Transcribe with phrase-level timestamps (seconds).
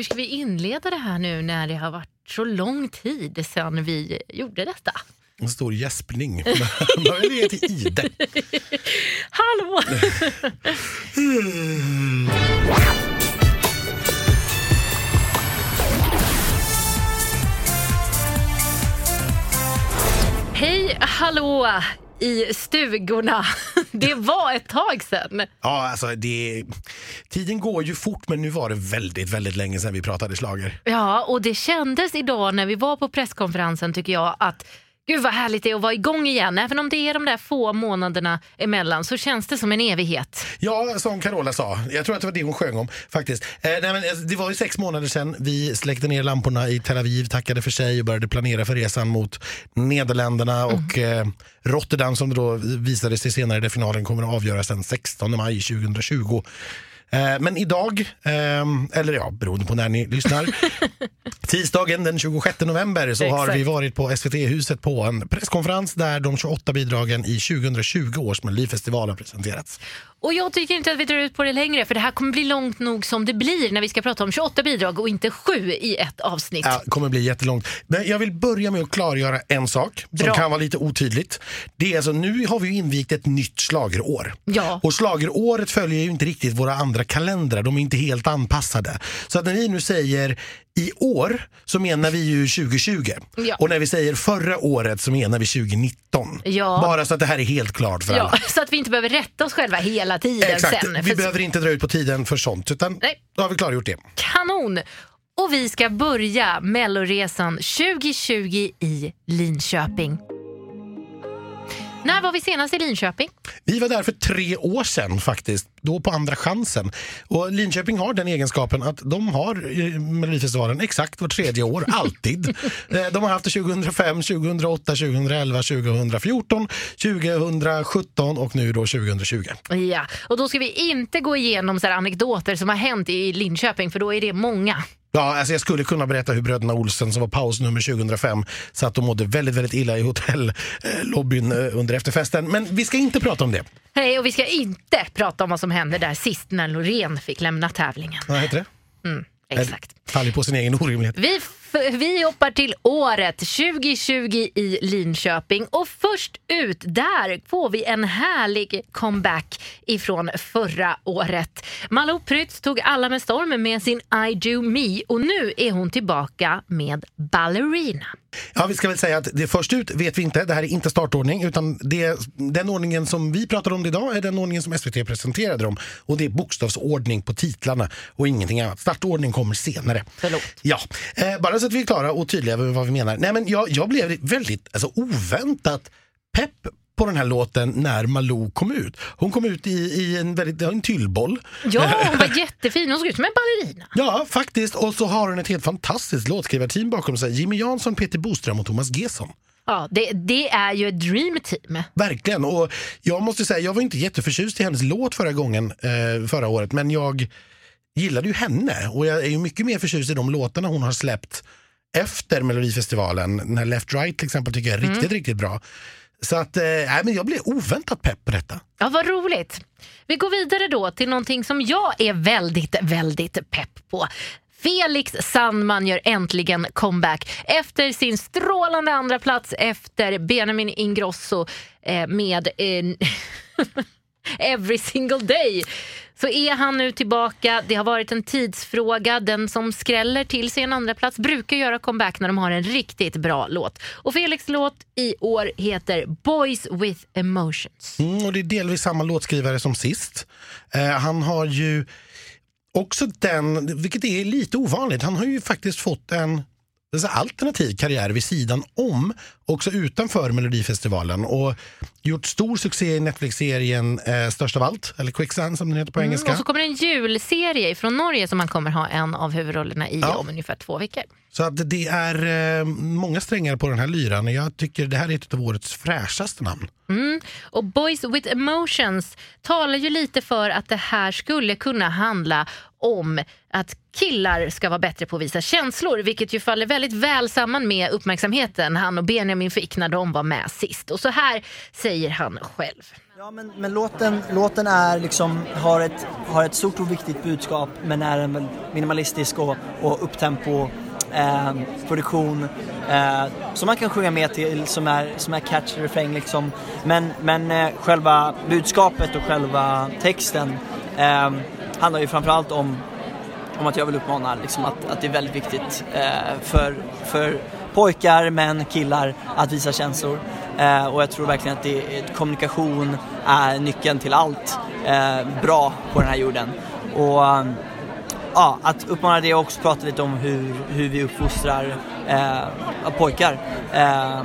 [0.00, 3.84] Hur ska vi inleda det här nu när det har varit så lång tid sedan
[3.84, 4.92] vi gjorde detta?
[5.36, 6.34] En stor gäspning.
[6.96, 8.02] Man vill ge till Ide.
[9.30, 9.82] Hallå!
[20.54, 21.72] Hej, hallå
[22.20, 23.44] i stugorna.
[23.92, 25.42] Det var ett tag sedan.
[25.62, 26.64] Ja, alltså det,
[27.28, 30.80] tiden går ju fort men nu var det väldigt, väldigt länge sedan vi pratade slager.
[30.84, 34.66] Ja, och det kändes idag när vi var på presskonferensen tycker jag att
[35.10, 36.58] Gud vad härligt det är att vara igång igen.
[36.58, 40.46] Även om det är de där få månaderna emellan så känns det som en evighet.
[40.58, 41.78] Ja, som Carola sa.
[41.90, 43.44] Jag tror att det var det hon sjöng om faktiskt.
[43.60, 46.80] Eh, nej, men, eh, det var ju sex månader sedan vi släckte ner lamporna i
[46.80, 49.40] Tel Aviv, tackade för sig och började planera för resan mot
[49.74, 50.74] Nederländerna Mm.
[50.74, 51.26] och eh,
[51.64, 56.42] Rotterdam som då visade sig senare där finalen kommer att avgöras den 16 maj 2020.
[57.12, 60.46] Eh, Men idag, eh, eller ja, beroende på när ni lyssnar,
[61.46, 63.58] tisdagen den 26 november så har Exakt.
[63.58, 69.08] vi varit på SVT-huset på en presskonferens där de 28 bidragen i 2020 års Melodifestival
[69.08, 69.80] har presenterats.
[70.22, 72.32] Och jag tycker inte att vi drar ut på det längre för det här kommer
[72.32, 75.30] bli långt nog som det blir när vi ska prata om 28 bidrag och inte
[75.30, 76.66] sju i ett avsnitt.
[76.66, 77.66] Ja, kommer bli jättelångt.
[77.86, 80.34] Men jag vill börja med att klargöra en sak som Bra.
[80.34, 81.40] kan vara lite otydligt.
[81.76, 84.34] Det är alltså, nu har vi ju invigt ett nytt slagerår.
[84.44, 84.80] Ja.
[84.82, 87.62] Och slageråret följer ju inte riktigt våra andra kalendrar.
[87.62, 88.98] De är inte helt anpassade.
[89.28, 90.38] Så att när vi nu säger
[90.78, 93.02] i år så menar vi ju 2020.
[93.36, 93.56] Ja.
[93.58, 96.40] Och när vi säger förra året så menar vi 2019.
[96.44, 96.78] Ja.
[96.82, 98.38] Bara så att det här är helt klart för Ja, alla.
[98.48, 100.94] så att vi inte behöver rätta oss själva hela tiden Exakt, sen.
[101.02, 103.14] vi För- behöver inte dra ut på tiden för sånt utan Nej.
[103.36, 103.96] då har vi klargjort det.
[104.14, 104.78] Kanon!
[105.40, 110.18] Och vi ska börja Melloresan 2020 i Linköping.
[112.04, 113.28] När var vi senast i Linköping?
[113.64, 116.92] Vi var där för tre år sedan faktiskt, då på andra chansen.
[117.28, 122.48] Och Linköping har den egenskapen att de har eh, Melodifestivalen exakt var tredje år, alltid.
[122.88, 126.68] Eh, de har haft det 2005, 2008, 2011, 2014,
[127.02, 129.44] 2017 och nu då 2020.
[129.90, 133.32] Ja, och då ska vi inte gå igenom så här anekdoter som har hänt i
[133.32, 134.84] Linköping för då är det många.
[135.12, 139.04] Ja, alltså jag skulle kunna berätta hur bröderna Olsen som var pausnummer 2005 satt och
[139.04, 142.48] mådde väldigt, väldigt illa i hotellobbyn eh, under efterfesten.
[142.48, 143.64] Men vi ska inte prata om det.
[143.92, 147.40] Nej, och vi ska inte prata om vad som hände där sist när Loreen fick
[147.40, 148.22] lämna tävlingen.
[148.28, 148.56] Vad heter
[149.02, 149.08] det?
[149.08, 149.90] Mm, exakt.
[150.08, 151.18] Faller på sin egen orimlighet.
[151.18, 151.40] Vi,
[151.72, 158.82] vi hoppar till året 2020 i Linköping och först ut där får vi en härlig
[158.92, 161.66] comeback ifrån förra året.
[161.90, 165.90] Malou Prytz tog alla med storm med sin I do me och nu är hon
[165.90, 168.06] tillbaka med Ballerina.
[168.54, 170.44] Ja, vi ska väl säga att det först ut vet vi inte.
[170.44, 174.20] Det här är inte startordning utan det, den ordningen som vi pratar om idag är
[174.20, 175.76] den ordningen som SVT presenterade dem.
[175.82, 178.80] Och det är bokstavsordning på titlarna och ingenting annat.
[178.80, 180.04] Startordning kommer senare.
[180.16, 180.42] Förlåt.
[180.62, 180.80] Ja,
[181.14, 183.16] eh, bara så att vi är klara och tydliga med vad vi menar.
[183.16, 185.90] Nej, men jag, jag blev väldigt alltså, oväntat
[186.36, 186.66] pepp
[186.96, 188.96] på den här låten när Malou kom ut.
[189.00, 191.40] Hon kom ut i, i en väldigt, en tyllboll.
[191.64, 192.90] Ja, hon var jättefin.
[192.90, 193.86] Hon såg ut som en ballerina.
[193.94, 194.74] Ja, faktiskt.
[194.74, 197.32] Och så har hon ett helt fantastiskt låtskrivarteam bakom sig.
[197.32, 199.28] Jimmy Jansson, Peter Boström och Thomas Gesson.
[199.66, 201.82] Ja, det, det är ju ett dream team.
[201.94, 202.44] Verkligen.
[202.44, 202.72] Och
[203.02, 206.72] jag måste säga, jag var inte jätteförtjust i hennes låt förra gången, eh, förra året,
[206.72, 207.28] men jag
[207.96, 208.88] gillade ju henne.
[208.88, 211.44] Och jag är ju mycket mer förtjust i de låtarna hon har släppt
[211.96, 213.36] efter Melodifestivalen.
[213.36, 215.60] Den här Left Right till exempel tycker jag är riktigt, riktigt bra.
[216.22, 216.62] Så att, eh,
[217.04, 218.60] men jag blev oväntat pepp på detta.
[218.78, 219.60] Ja, vad roligt.
[220.06, 224.06] Vi går vidare då till någonting som jag är väldigt, väldigt pepp på.
[224.62, 231.46] Felix Sandman gör äntligen comeback efter sin strålande andra plats efter Benjamin Ingrosso
[231.82, 232.84] eh, med eh,
[234.38, 235.64] Every single day.
[236.20, 237.62] Så är han nu tillbaka.
[237.68, 239.20] Det har varit en tidsfråga.
[239.20, 242.62] Den som skräller till sig en andra plats brukar göra comeback när de har en
[242.62, 243.78] riktigt bra låt.
[243.82, 247.96] Och Felix låt i år heter Boys with emotions.
[247.98, 250.26] Mm, och det är delvis samma låtskrivare som sist.
[250.74, 251.86] Eh, han har ju
[252.74, 256.42] också den, vilket är lite ovanligt, han har ju faktiskt fått en
[256.92, 259.14] alltså, alternativ karriär vid sidan om,
[259.46, 261.54] också utanför Melodifestivalen och
[262.02, 266.02] gjort stor succé i Netflix-serien eh, Störst av allt, eller Quicksand som den heter på
[266.02, 266.26] engelska.
[266.26, 269.88] Mm, och så kommer en julserie från Norge som han kommer ha en av huvudrollerna
[269.90, 270.16] i Ja.
[270.16, 271.02] om ungefär två veckor.
[271.32, 274.96] Så att det är eh, många strängar på den här lyran och jag tycker det
[274.96, 276.68] här är ett av årets fräschaste namn.
[276.88, 277.20] Mm.
[277.42, 282.46] Och Boys with emotions talar ju lite för att det här skulle kunna handla
[282.80, 283.20] om
[283.52, 287.68] att killar ska vara bättre på att visa känslor, vilket ju faller väldigt väl samman
[287.68, 290.90] med uppmärksamheten han och Benjamin fick när de var med sist.
[290.90, 292.82] Och så här säger han själv.
[293.18, 297.68] Ja, men, men låten, låten är liksom, har, ett, har ett stort och viktigt budskap
[297.84, 300.68] men är en minimalistisk och, och upptempo
[301.12, 301.52] eh,
[301.88, 302.48] produktion
[302.90, 303.24] eh,
[303.54, 306.52] som man kan sjunga med till som är, som är catchy refräng liksom.
[306.84, 310.58] Men, men eh, själva budskapet och själva texten
[310.96, 311.30] eh,
[311.80, 312.76] handlar ju framförallt om,
[313.60, 316.74] om att jag vill uppmana liksom, att, att det är väldigt viktigt eh, för,
[317.04, 317.38] för
[317.74, 320.18] pojkar, män, killar att visa känslor.
[320.58, 322.96] Eh, och jag tror verkligen att det, kommunikation
[323.26, 326.50] är nyckeln till allt eh, bra på den här jorden.
[326.96, 327.22] Och
[328.34, 331.76] ja, att uppmana det och också prata lite om hur, hur vi uppfostrar
[332.08, 333.38] eh, pojkar
[333.72, 334.22] eh,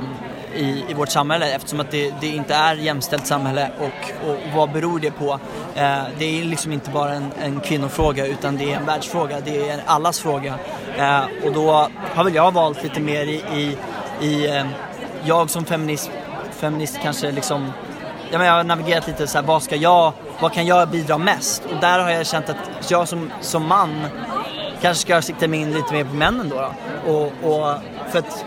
[0.54, 4.72] i, i vårt samhälle eftersom att det, det inte är jämställt samhälle och, och vad
[4.72, 5.40] beror det på?
[5.74, 9.70] Eh, det är liksom inte bara en, en kvinnofråga utan det är en världsfråga, det
[9.70, 10.54] är allas fråga.
[10.98, 13.76] Eh, och då har väl jag valt lite mer i, i,
[14.26, 14.66] i eh,
[15.24, 16.10] jag som feminist,
[16.50, 17.72] feminist kanske liksom
[18.30, 21.18] jag, menar, jag har navigerat lite så här, vad ska jag, vad kan jag bidra
[21.18, 21.64] mest?
[21.64, 24.06] Och där har jag känt att jag som, som man
[24.80, 26.56] kanske ska sikta mig in lite mer på männen då.
[26.56, 27.12] då.
[27.12, 27.74] Och, och
[28.10, 28.44] för att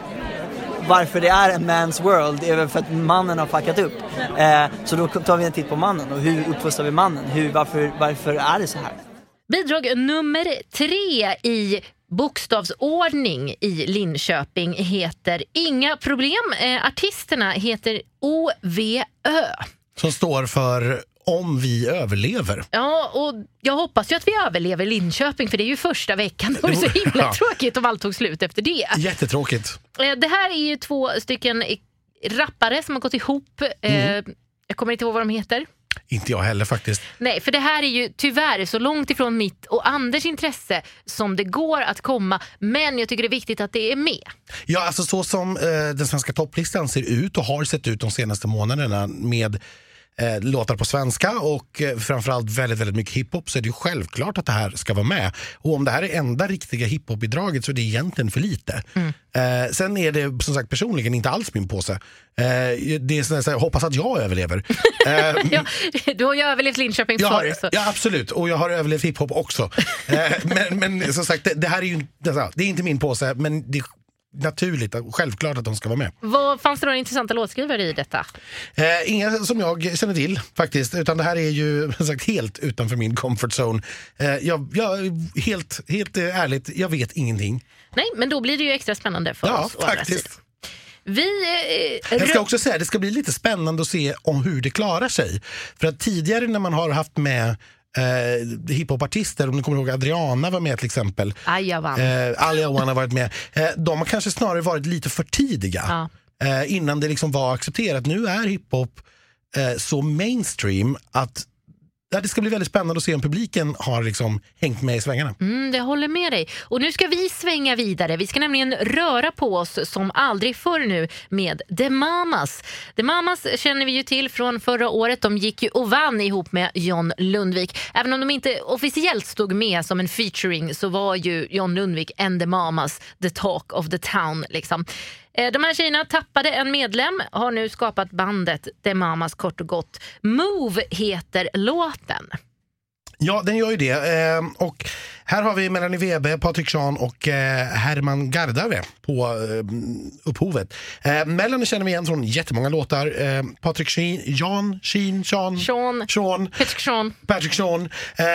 [0.87, 3.93] varför det är en man's world är väl för att mannen har fuckat upp.
[4.37, 7.25] Eh, så då tar vi en titt på mannen och hur uppfostrar vi mannen?
[7.25, 8.93] Hur, varför, varför är det så här?
[9.51, 11.81] Bidrag nummer tre i
[12.11, 16.53] bokstavsordning i Linköping heter Inga problem.
[16.61, 19.03] Eh, artisterna heter OVÖ.
[19.97, 22.63] Som står för om vi överlever.
[22.71, 26.53] Ja, och jag hoppas ju att vi överlever Linköping för det är ju första veckan.
[26.61, 28.85] Det vore så himla tråkigt om allt tog slut efter det.
[28.97, 29.79] Jättetråkigt.
[29.99, 31.63] Eh, det här är ju två stycken
[32.31, 33.61] rappare som har gått ihop.
[33.81, 34.25] Eh, mm.
[34.67, 35.65] Jag kommer inte ihåg vad de heter.
[36.07, 37.01] Inte jag heller faktiskt.
[37.17, 41.35] Nej, för det här är ju tyvärr så långt ifrån mitt och Anders intresse som
[41.35, 42.41] det går att komma.
[42.59, 44.23] Men jag tycker det är viktigt att det är med.
[44.65, 45.63] Ja, alltså så som eh,
[45.95, 49.61] den svenska topplistan ser ut och har sett ut de senaste månaderna med
[50.19, 53.73] eh, låtar på svenska och eh, framförallt väldigt, väldigt mycket hiphop så är det ju
[53.73, 55.31] självklart att det här ska vara med.
[55.55, 58.83] Och om det här är enda riktiga hiphop-bidraget så är det egentligen för lite.
[58.93, 59.13] Mm.
[59.35, 61.93] Eh, sen är det som sagt personligen inte alls min påse.
[61.93, 61.99] Eh,
[62.99, 64.63] det är sådär, jag hoppas att jag överlever.
[65.07, 65.65] Eh, ja,
[66.17, 67.53] du har ju överlevt Linköping förr.
[67.61, 67.69] Så.
[67.71, 69.69] Ja absolut, och jag har överlevt hiphop också.
[70.07, 73.33] Eh, men, men som sagt, det, det, här är ju det är inte min påse
[73.33, 73.81] men det
[74.33, 76.11] naturligt och självklart att de ska vara med.
[76.19, 78.25] Vad Fanns det några intressanta låtskrivare i detta?
[78.75, 82.95] Eh, inga som jag känner till faktiskt, utan det här är ju sagt, helt utanför
[82.95, 83.81] min comfort zone.
[84.17, 84.97] Eh, jag, jag,
[85.35, 87.65] helt, helt ärligt, jag vet ingenting.
[87.95, 89.75] Nej, men då blir det ju extra spännande för ja, oss.
[89.79, 90.41] Faktiskt.
[91.03, 91.21] Vi,
[92.11, 94.69] eh, jag ska också säga det ska bli lite spännande att se om hur det
[94.69, 95.41] klarar sig.
[95.79, 97.55] För att tidigare när man har haft med
[97.97, 101.33] eh, hiphopartister, om ni kommer ihåg Adriana var med till exempel.
[101.45, 101.99] Ayawan.
[101.99, 103.33] Eh, Ayawan har varit med.
[103.53, 105.85] Eh, de har kanske snarare varit lite för tidiga.
[105.87, 106.09] Ja.
[106.47, 108.05] Eh, innan det liksom var accepterat.
[108.05, 109.01] Nu är hiphop
[109.55, 111.45] eh, så mainstream att
[112.11, 115.35] det ska bli väldigt spännande att se om publiken har liksom hängt med i svängarna.
[115.39, 116.47] Mm, det håller med dig.
[116.61, 118.17] Och nu ska vi svänga vidare.
[118.17, 122.63] Vi ska nämligen röra på oss som aldrig förr nu med The Mamas.
[122.95, 125.21] The Mamas känner vi ju till från förra året.
[125.21, 127.77] De gick ju och vann ihop med John Lundvik.
[127.93, 132.11] Även om de inte officiellt stod med som en featuring så var ju John Lundvik
[132.17, 134.45] and The Mamas the talk of the town.
[134.49, 134.85] Liksom.
[135.33, 139.67] Eh, de här tjejerna tappade en medlem, har nu skapat bandet The Mamas kort och
[139.67, 140.01] gott.
[140.21, 142.29] Move heter låten.
[143.21, 143.89] Ja, den gör ju det.
[143.89, 144.85] Eh, och
[145.25, 150.73] här har vi Melanie Webe, Patrik Sean och eh, Herman Gardave på eh, upphovet.
[151.01, 153.21] Eh, Melanie känner vi igen från jättemånga låtar.
[153.21, 157.13] Eh, Patrik Sheen, Jan, Sheen, Sean, Sean, Sean Patrick Sean.
[157.27, 157.89] Patrick Sean.
[158.17, 158.25] Eh,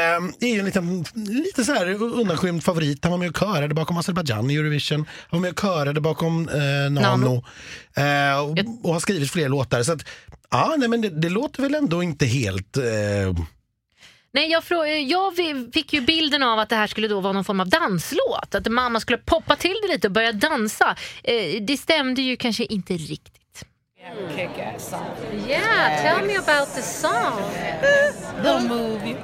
[0.40, 3.04] är ju en liten, lite så här undanskymd favorit.
[3.04, 5.06] Han var med och körade bakom Azerbajdzjan i Eurovision.
[5.30, 7.00] Han var med och körade bakom eh, Nano.
[7.00, 7.44] Nano.
[7.96, 9.82] Eh, och, och, har skrivit fler låtar.
[9.82, 10.04] Så att,
[10.50, 12.84] ja, nej, men det, det låter väl ändå inte helt eh,
[14.34, 14.62] Nej, jag,
[15.00, 15.36] jag
[15.72, 18.54] fick ju bilden av att det här skulle då vara någon form av danslåt.
[18.54, 20.96] Att mamma skulle poppa till det lite och börja dansa.
[21.24, 23.64] Eh, det stämde ju kanske inte riktigt.
[25.48, 27.40] Yeah, tell me about the song.
[28.42, 29.16] the movie.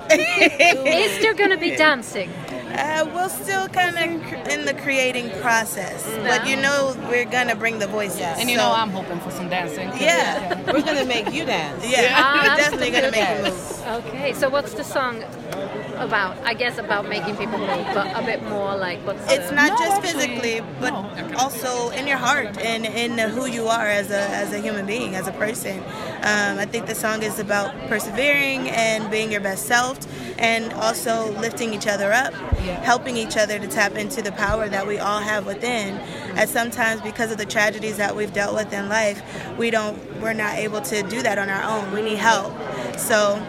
[1.05, 2.31] Is there gonna be dancing?
[2.73, 6.23] Uh, we're still kind of in the creating process, mm-hmm.
[6.25, 8.21] but you know we're gonna bring the voices.
[8.21, 8.62] And you so.
[8.62, 9.89] know I'm hoping for some dancing.
[9.89, 9.99] Yeah.
[10.00, 10.73] yeah.
[10.73, 11.85] we're gonna make you dance.
[11.85, 12.35] Yeah, yeah.
[12.35, 13.87] we're definitely gonna make you move.
[14.07, 15.23] Okay, so what's the song
[15.97, 16.39] about?
[16.45, 19.21] I guess about making people move, but a bit more like what's.
[19.33, 19.57] It's the...
[19.57, 21.37] not no, just physically, but no.
[21.39, 25.15] also in your heart and in who you are as a as a human being,
[25.15, 25.81] as a person.
[26.23, 29.99] Um, I think the song is about persevering and being your best self
[30.39, 32.33] and also lifting each other up,
[32.75, 35.97] helping each other to tap into the power that we all have within.
[35.97, 36.39] Mm-hmm.
[36.39, 39.23] As sometimes because of the tragedies that we've dealt with in life,
[39.59, 41.93] we don't we're not able to do that on our own.
[41.93, 42.53] We need help.
[42.99, 43.43] So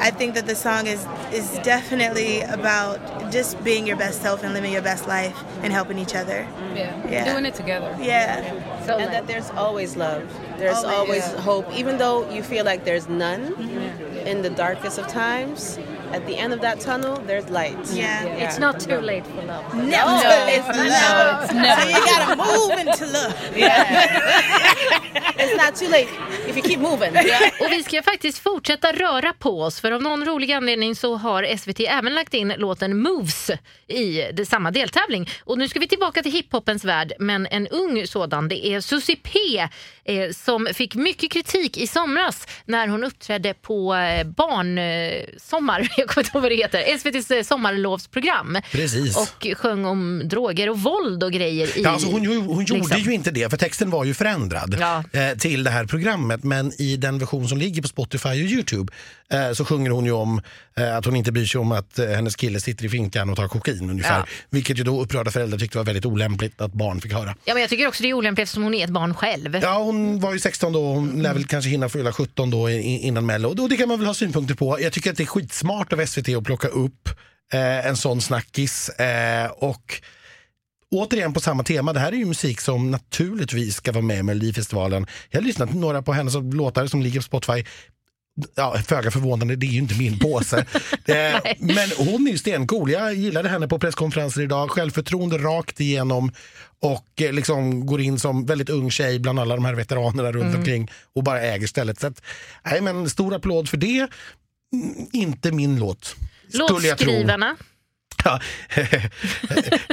[0.00, 4.54] I think that the song is is definitely about just being your best self and
[4.54, 6.46] living your best life and helping each other.
[6.74, 7.10] Yeah.
[7.10, 7.32] Yeah.
[7.32, 7.96] Doing it together.
[8.00, 8.86] Yeah.
[8.86, 10.22] So and that there's always love.
[10.56, 10.94] There's Always.
[10.94, 11.40] always Yeah.
[11.40, 14.26] hope, even though you feel like there's none mm-hmm.
[14.26, 15.78] in the darkest of times.
[16.12, 17.76] At the end of that tunnel, there's light.
[17.92, 18.24] Yeah.
[18.24, 19.74] it's not too late for love.
[19.74, 21.50] No, it's love.
[21.50, 21.54] So
[21.88, 23.34] you gotta move into love.
[25.36, 26.08] It's not too late
[26.48, 27.10] if you keep moving.
[27.60, 31.56] Och vi ska faktiskt fortsätta röra på oss för av någon rolig anledning så har
[31.56, 33.50] SVT även lagt in låten Moves
[33.86, 35.28] i det, samma deltävling.
[35.44, 38.48] Och nu ska vi tillbaka till hiphopens värld men en ung sådan.
[38.48, 39.38] Det är Susie P
[40.04, 46.24] eh, som fick mycket kritik i somras när hon uppträdde på eh, barnsommar, jag kommer
[46.24, 48.58] inte ihåg vad det heter, SVTs eh, sommarlovsprogram.
[48.72, 49.16] Precis.
[49.16, 51.78] Och sjöng om droger och våld och grejer.
[51.78, 53.00] I, Ja, alltså hon hon gjorde liksom.
[53.00, 55.04] ju inte det, för texten var ju förändrad Ja.
[55.18, 56.44] Eh, till det här programmet.
[56.44, 58.92] Men i den version som ligger på Spotify och Youtube
[59.32, 60.40] eh, så sjunger hon ju om
[60.76, 63.36] eh, att hon inte bryr sig om att eh, hennes kille sitter i finkan och
[63.36, 64.18] tar kokain ungefär.
[64.18, 64.26] Ja.
[64.50, 67.34] Vilket ju då upprörda föräldrar tyckte var väldigt olämpligt att barn fick höra.
[67.44, 69.58] Ja, men jag tycker också det är olämpligt eftersom hon är ett barn själv.
[69.62, 73.26] Ja, hon var ju 16 då, hon lär väl kanske hinna fylla 17 då innan
[73.26, 73.48] Mello.
[73.62, 74.80] Och det kan man väl ha synpunkter på.
[74.80, 77.08] Jag tycker att det är skitsmart av SVT att plocka upp
[77.52, 78.88] eh, en sån snackis.
[78.88, 80.02] Eh, och
[80.90, 84.22] återigen på samma tema, det här är ju musik som naturligtvis ska vara med i
[84.22, 85.06] Melodifestivalen.
[85.30, 87.64] Jag har lyssnat några på hennes låtar som ligger på Spotify.
[88.54, 90.58] Ja, föga förvånande, det är ju inte min påse.
[91.04, 92.90] eh, men hon är ju stencool.
[92.90, 94.70] Jag gillade henne på presskonferenser idag.
[94.70, 96.32] Självförtroende rakt igenom
[96.80, 100.56] och eh, liksom går in som väldigt ung tjej bland alla de här veteranerna runt
[100.56, 102.00] omkring och bara äger stället.
[102.00, 102.22] Så att,
[102.64, 104.08] nej, men stor applåd för det.
[104.72, 106.16] Mm, Inte min låt.
[106.52, 107.56] Låtskrivarna.
[108.28, 108.40] Ja,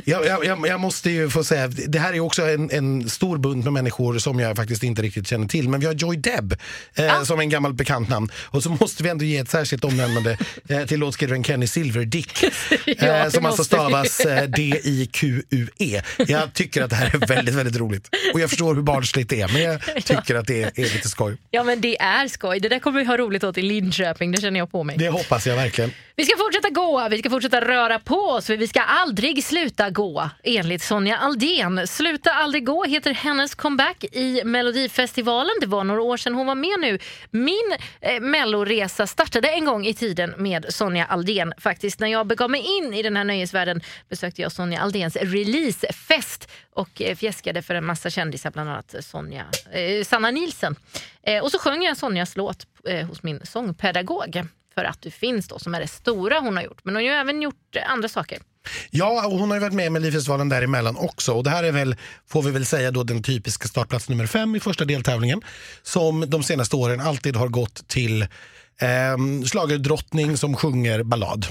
[0.25, 3.63] jag, jag, jag, måste ju få säga, det här är också en, en stor bunt
[3.63, 5.69] med människor som jag faktiskt inte riktigt känner till.
[5.69, 6.55] Men vi har Joy Deb
[6.95, 8.31] eh, som en gammal bekant namn.
[8.35, 10.37] Och så måste vi ändå ge ett särskilt omnämnande
[10.69, 12.43] eh, till låtskrivaren Kenny Silverdick.
[12.85, 16.01] Ja, eh, som alltså stavas eh, D-I-Q-U-E.
[16.27, 18.09] Jag tycker att det här är väldigt, väldigt roligt.
[18.33, 21.09] Och jag förstår hur barnsligt det är, men jag tycker att det är, är lite
[21.09, 21.37] skoj.
[21.51, 22.59] Ja men det är skoj.
[22.59, 24.97] Det där kommer vi ha roligt åt i Linköping, det känner jag på mig.
[24.97, 25.91] Det hoppas jag verkligen.
[26.17, 29.89] Vi ska fortsätta gå, vi ska fortsätta röra på oss för vi ska aldrig sluta
[29.89, 31.87] gå enligt Sonja Aldén.
[31.87, 35.53] Sluta aldrig gå heter hennes comeback i Melodifestivalen.
[35.61, 36.99] Det var några år sedan hon var med nu.
[37.31, 41.53] Min eh, melloresa startade en gång i tiden med Sonja Aldén.
[41.57, 46.51] Faktiskt när jag begav mig in i den här nöjesvärlden besökte jag Sonja Aldéns releasefest
[46.73, 50.75] och eh, fjäskade för en massa kändisar, bland annat Sonja, eh, Sanna Nilsen.
[51.23, 55.47] Eh, och så sjöng jag Sonjas låt eh, hos min sångpedagog för att du finns
[55.47, 56.79] då, som är det stora hon har gjort.
[56.83, 58.39] Men hon har ju även gjort eh, andra saker.
[58.89, 61.33] Ja, och hon har ju varit med med Melodifestivalen däremellan också.
[61.33, 61.95] Och det här är väl,
[62.27, 65.41] får vi väl säga, då den typiska startplats nummer fem i första deltävlingen.
[65.83, 68.27] Som de senaste åren alltid har gått till eh,
[69.51, 71.45] schlagerdrottning som sjunger ballad.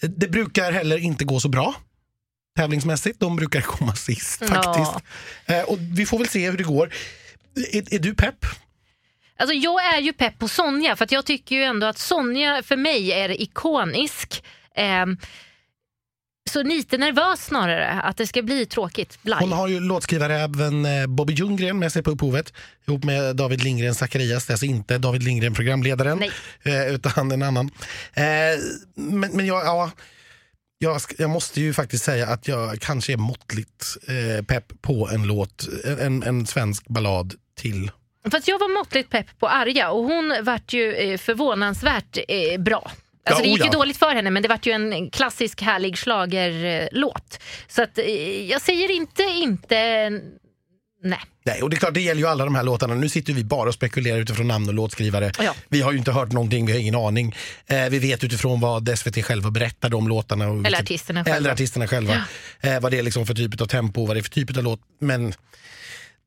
[0.00, 1.74] Det brukar heller inte gå så bra
[2.56, 3.20] tävlingsmässigt.
[3.20, 4.46] De brukar komma sist Ja.
[4.46, 5.06] faktiskt.
[5.46, 6.92] Eh, och vi får väl se hur det går.
[7.72, 8.46] Är, är du pepp?
[9.38, 12.62] Alltså jag är ju pepp på Sonja för att jag tycker ju ändå att Sonja
[12.62, 14.44] för mig är ikonisk.
[14.76, 15.18] Ehm,
[16.50, 19.22] så lite nervös snarare att det ska bli tråkigt.
[19.22, 19.40] Blaj.
[19.40, 22.52] Hon har ju låtskrivare även eh, Bobby Ljunggren med sig på upphovet
[22.86, 24.46] ihop med David Lindgren Zacharias.
[24.46, 26.30] Det är alltså inte David Lindgren programledaren Nej.
[26.62, 27.70] eh, utan en annan.
[28.12, 28.24] Eh,
[28.94, 29.90] men men jag, ja,
[30.78, 35.22] jag, jag måste ju faktiskt säga att jag kanske är måttligt eh, pepp på en
[35.22, 35.68] låt,
[36.00, 37.90] en, en svensk ballad till.
[38.30, 42.90] Fast jag var måttligt pepp på Arja och hon vart ju eh, förvånansvärt eh, bra.
[43.26, 43.72] Alltså Ja, det gick ju ja.
[43.72, 47.40] dåligt för henne men det vart ju en klassisk härlig schlagerlåt.
[47.68, 48.04] Så att, eh,
[48.50, 50.10] jag säger inte inte
[51.02, 51.20] nej.
[51.46, 52.94] Nej, och det är klart, det gäller ju alla de här låtarna.
[52.94, 55.30] Nu sitter vi bara och spekulerar utifrån namn och låtskrivare.
[55.40, 55.54] Ja.
[55.68, 57.34] Vi har ju inte hört någonting, vi har ingen aning.
[57.66, 60.48] Eh, vi vet utifrån vad SVT själva berättade om låtarna.
[60.48, 61.36] Och vilket- artisterna själva.
[61.36, 62.24] Eller artisterna själva.
[62.60, 64.62] Eh, vad det är liksom för typ av tempo, vad det är för typ av
[64.64, 64.80] låt.
[65.00, 65.34] Men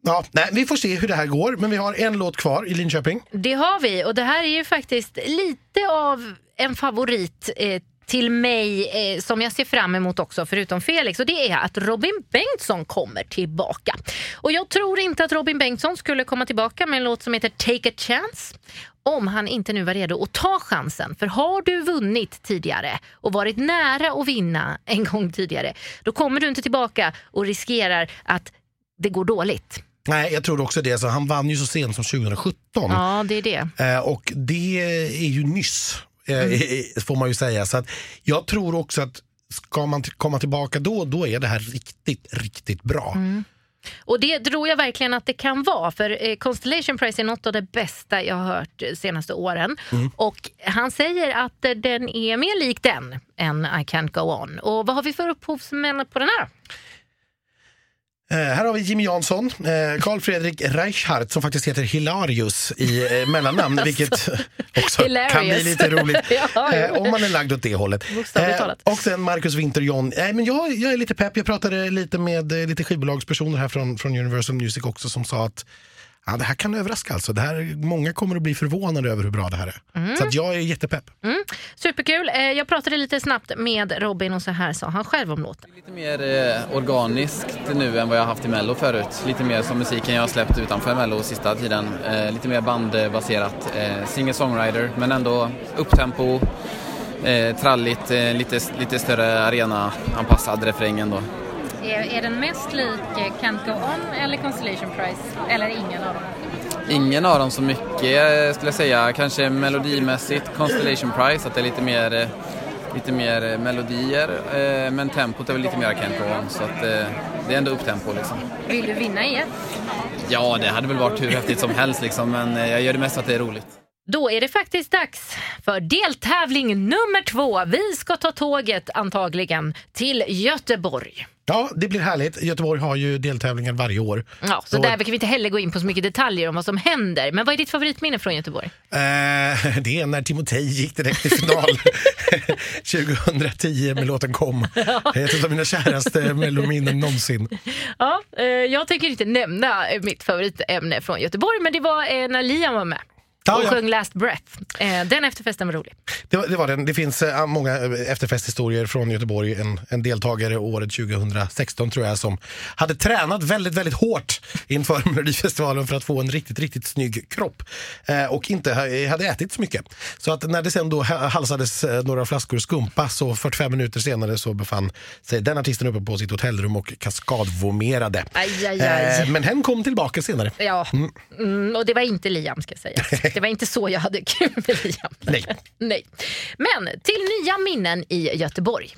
[0.07, 1.55] ja, nej, vi får se hur det här går.
[1.57, 3.21] Men vi har en låt kvar i Linköping.
[3.31, 8.31] Det har vi och det här är ju faktiskt lite av en favorit eh, till
[8.31, 12.23] mig eh, som jag ser fram emot också förutom Felix och det är att Robin
[12.31, 13.95] Bengtsson kommer tillbaka.
[14.35, 17.49] Och jag tror inte att Robin Bengtsson skulle komma tillbaka med en låt som heter
[17.49, 18.55] Take a chance
[19.03, 21.15] om han inte nu var redo att ta chansen.
[21.15, 25.73] För har du vunnit tidigare och varit nära att vinna en gång tidigare
[26.03, 28.51] då kommer du inte tillbaka och riskerar att
[28.97, 29.83] det går dåligt.
[30.07, 30.97] Nej, jag tror också det.
[30.99, 32.55] Så han vann ju så sent som 2017.
[32.73, 33.83] Ja, det är det.
[33.83, 34.79] Eh, och det
[35.25, 36.01] är ju nyss.
[36.27, 37.65] eh, i- får man ju säga.
[37.65, 37.89] Så att
[38.23, 39.21] jag tror också att
[39.53, 43.17] ska man komma tillbaka då, då är det här riktigt, riktigt bra.
[44.05, 45.91] Och det tror jag verkligen att det kan vara.
[45.91, 49.77] För eh, Constellation Prize är något av det bästa jag har hört de senaste åren.
[50.15, 54.59] Och han säger att den är mer lik den än I can't go on.
[54.59, 56.49] Och vad har vi för upphovsmän på den här?
[58.29, 63.21] Eh, här har vi Jimmy Jansson, eh, Carl Fredrik Reichhardt som faktiskt heter Hilarius i
[63.21, 64.13] eh, mellannamn, vilket
[64.77, 65.63] också kan bli Hilarious.
[65.63, 66.17] lite roligt
[66.55, 68.03] Ja, eh, om man är lagd åt det hållet.
[68.35, 70.13] Eh, och sen Marcus Winter John.
[70.17, 73.67] Eh, men jag, jag är lite pepp, jag pratade lite med eh, lite skivbolagspersoner här
[73.67, 75.65] från, från Universal Music också som sa att
[76.29, 77.33] Ja, det här kan överraska alltså.
[77.33, 80.15] Det här, många kommer att bli förvånade över hur bra det här är.
[80.15, 81.03] Så att jag är jättepepp.
[81.75, 82.29] Superkul.
[82.29, 85.69] Eh, jag pratade lite snabbt med Robin och så här sa han själv om låten.
[85.75, 89.23] Lite mer eh, organiskt nu än vad jag har haft i Mello förut.
[89.27, 91.87] Lite mer som musiken jag har släppt utanför Mello sista tiden.
[92.05, 93.73] Eh, lite mer bandbaserat.
[93.75, 96.39] Eh, Singer-songwriter men ändå upptempo,
[97.23, 101.21] eh, tralligt, lite, lite större arena-anpassad refräng ändå.
[101.87, 102.99] Är, är den mest lik
[103.41, 105.39] Can't Go On eller Constellation Prize?
[105.49, 106.23] Eller ingen av dem?
[106.89, 109.13] Ingen av dem så mycket skulle jag säga.
[109.13, 112.27] Kanske melodimässigt Constellation Prize, att det är lite mer, eh,
[112.93, 114.29] lite mer eh, melodier.
[114.29, 116.81] Eh, men tempot är väl lite mer Can't Go On, så att
[117.47, 118.37] det är ändå upptempo liksom.
[118.67, 119.47] Vill du vinna igen?
[120.29, 123.15] Ja, det hade väl varit hur häftigt som helst liksom, men jag gör det mest
[123.15, 123.65] för att det är roligt.
[124.09, 125.35] Då är det faktiskt dags
[125.65, 127.65] för deltävling nummer två.
[127.65, 131.27] Vi ska ta tåget antagligen till Göteborg.
[131.45, 132.43] Ja, det blir härligt.
[132.43, 134.25] Göteborg har ju deltävlingar varje år.
[134.41, 136.55] Ja, så Så- där kan vi inte heller gå in på så mycket detaljer om
[136.55, 137.31] vad som händer.
[137.31, 138.65] Men vad är ditt favoritminne från Göteborg?
[138.91, 138.97] Eh,
[139.81, 141.69] det är när Timotej gick direkt till final
[142.91, 144.67] 2010 med låten Kom.
[145.13, 147.47] Det är ett av mina käraste mellominnen någonsin.
[147.99, 152.43] Ja, eh, jag tänker inte nämna mitt favoritämne från Göteborg, men det var eh, när
[152.43, 152.99] Liam var med.
[153.55, 153.69] Och ja.
[153.69, 154.43] sjöng Last Breath.
[154.79, 155.93] Eh, den efterfesten var rolig.
[156.29, 156.85] Det, var- det var den.
[156.85, 159.53] Det finns eh, många eh, efterfesthistorier från Göteborg.
[159.53, 162.37] En, en deltagare året 2016 tror jag som
[162.75, 167.63] hade tränat väldigt, väldigt hårt inför Melodifestivalen för att få en riktigt, riktigt snygg kropp.
[168.29, 169.81] Och inte ha- hade ätit så mycket.
[170.17, 174.37] Så att när det sen då ha- halsades några flaskor skumpa så 45 minuter senare
[174.37, 178.25] så befann sig den artisten uppe på sitt hotellrum och kaskadvomerade.
[178.33, 179.29] Aj, aj, aj.
[179.29, 180.51] Men hen kom tillbaka senare.
[180.57, 180.87] Ja,
[181.39, 183.07] mm, och det var inte Liam ska sägas.
[183.37, 185.13] Det var inte så jag hade kul med Liam.
[185.19, 185.45] Nej.
[185.77, 186.05] Nej.
[186.57, 188.95] Men till nya minnen i Göteborg.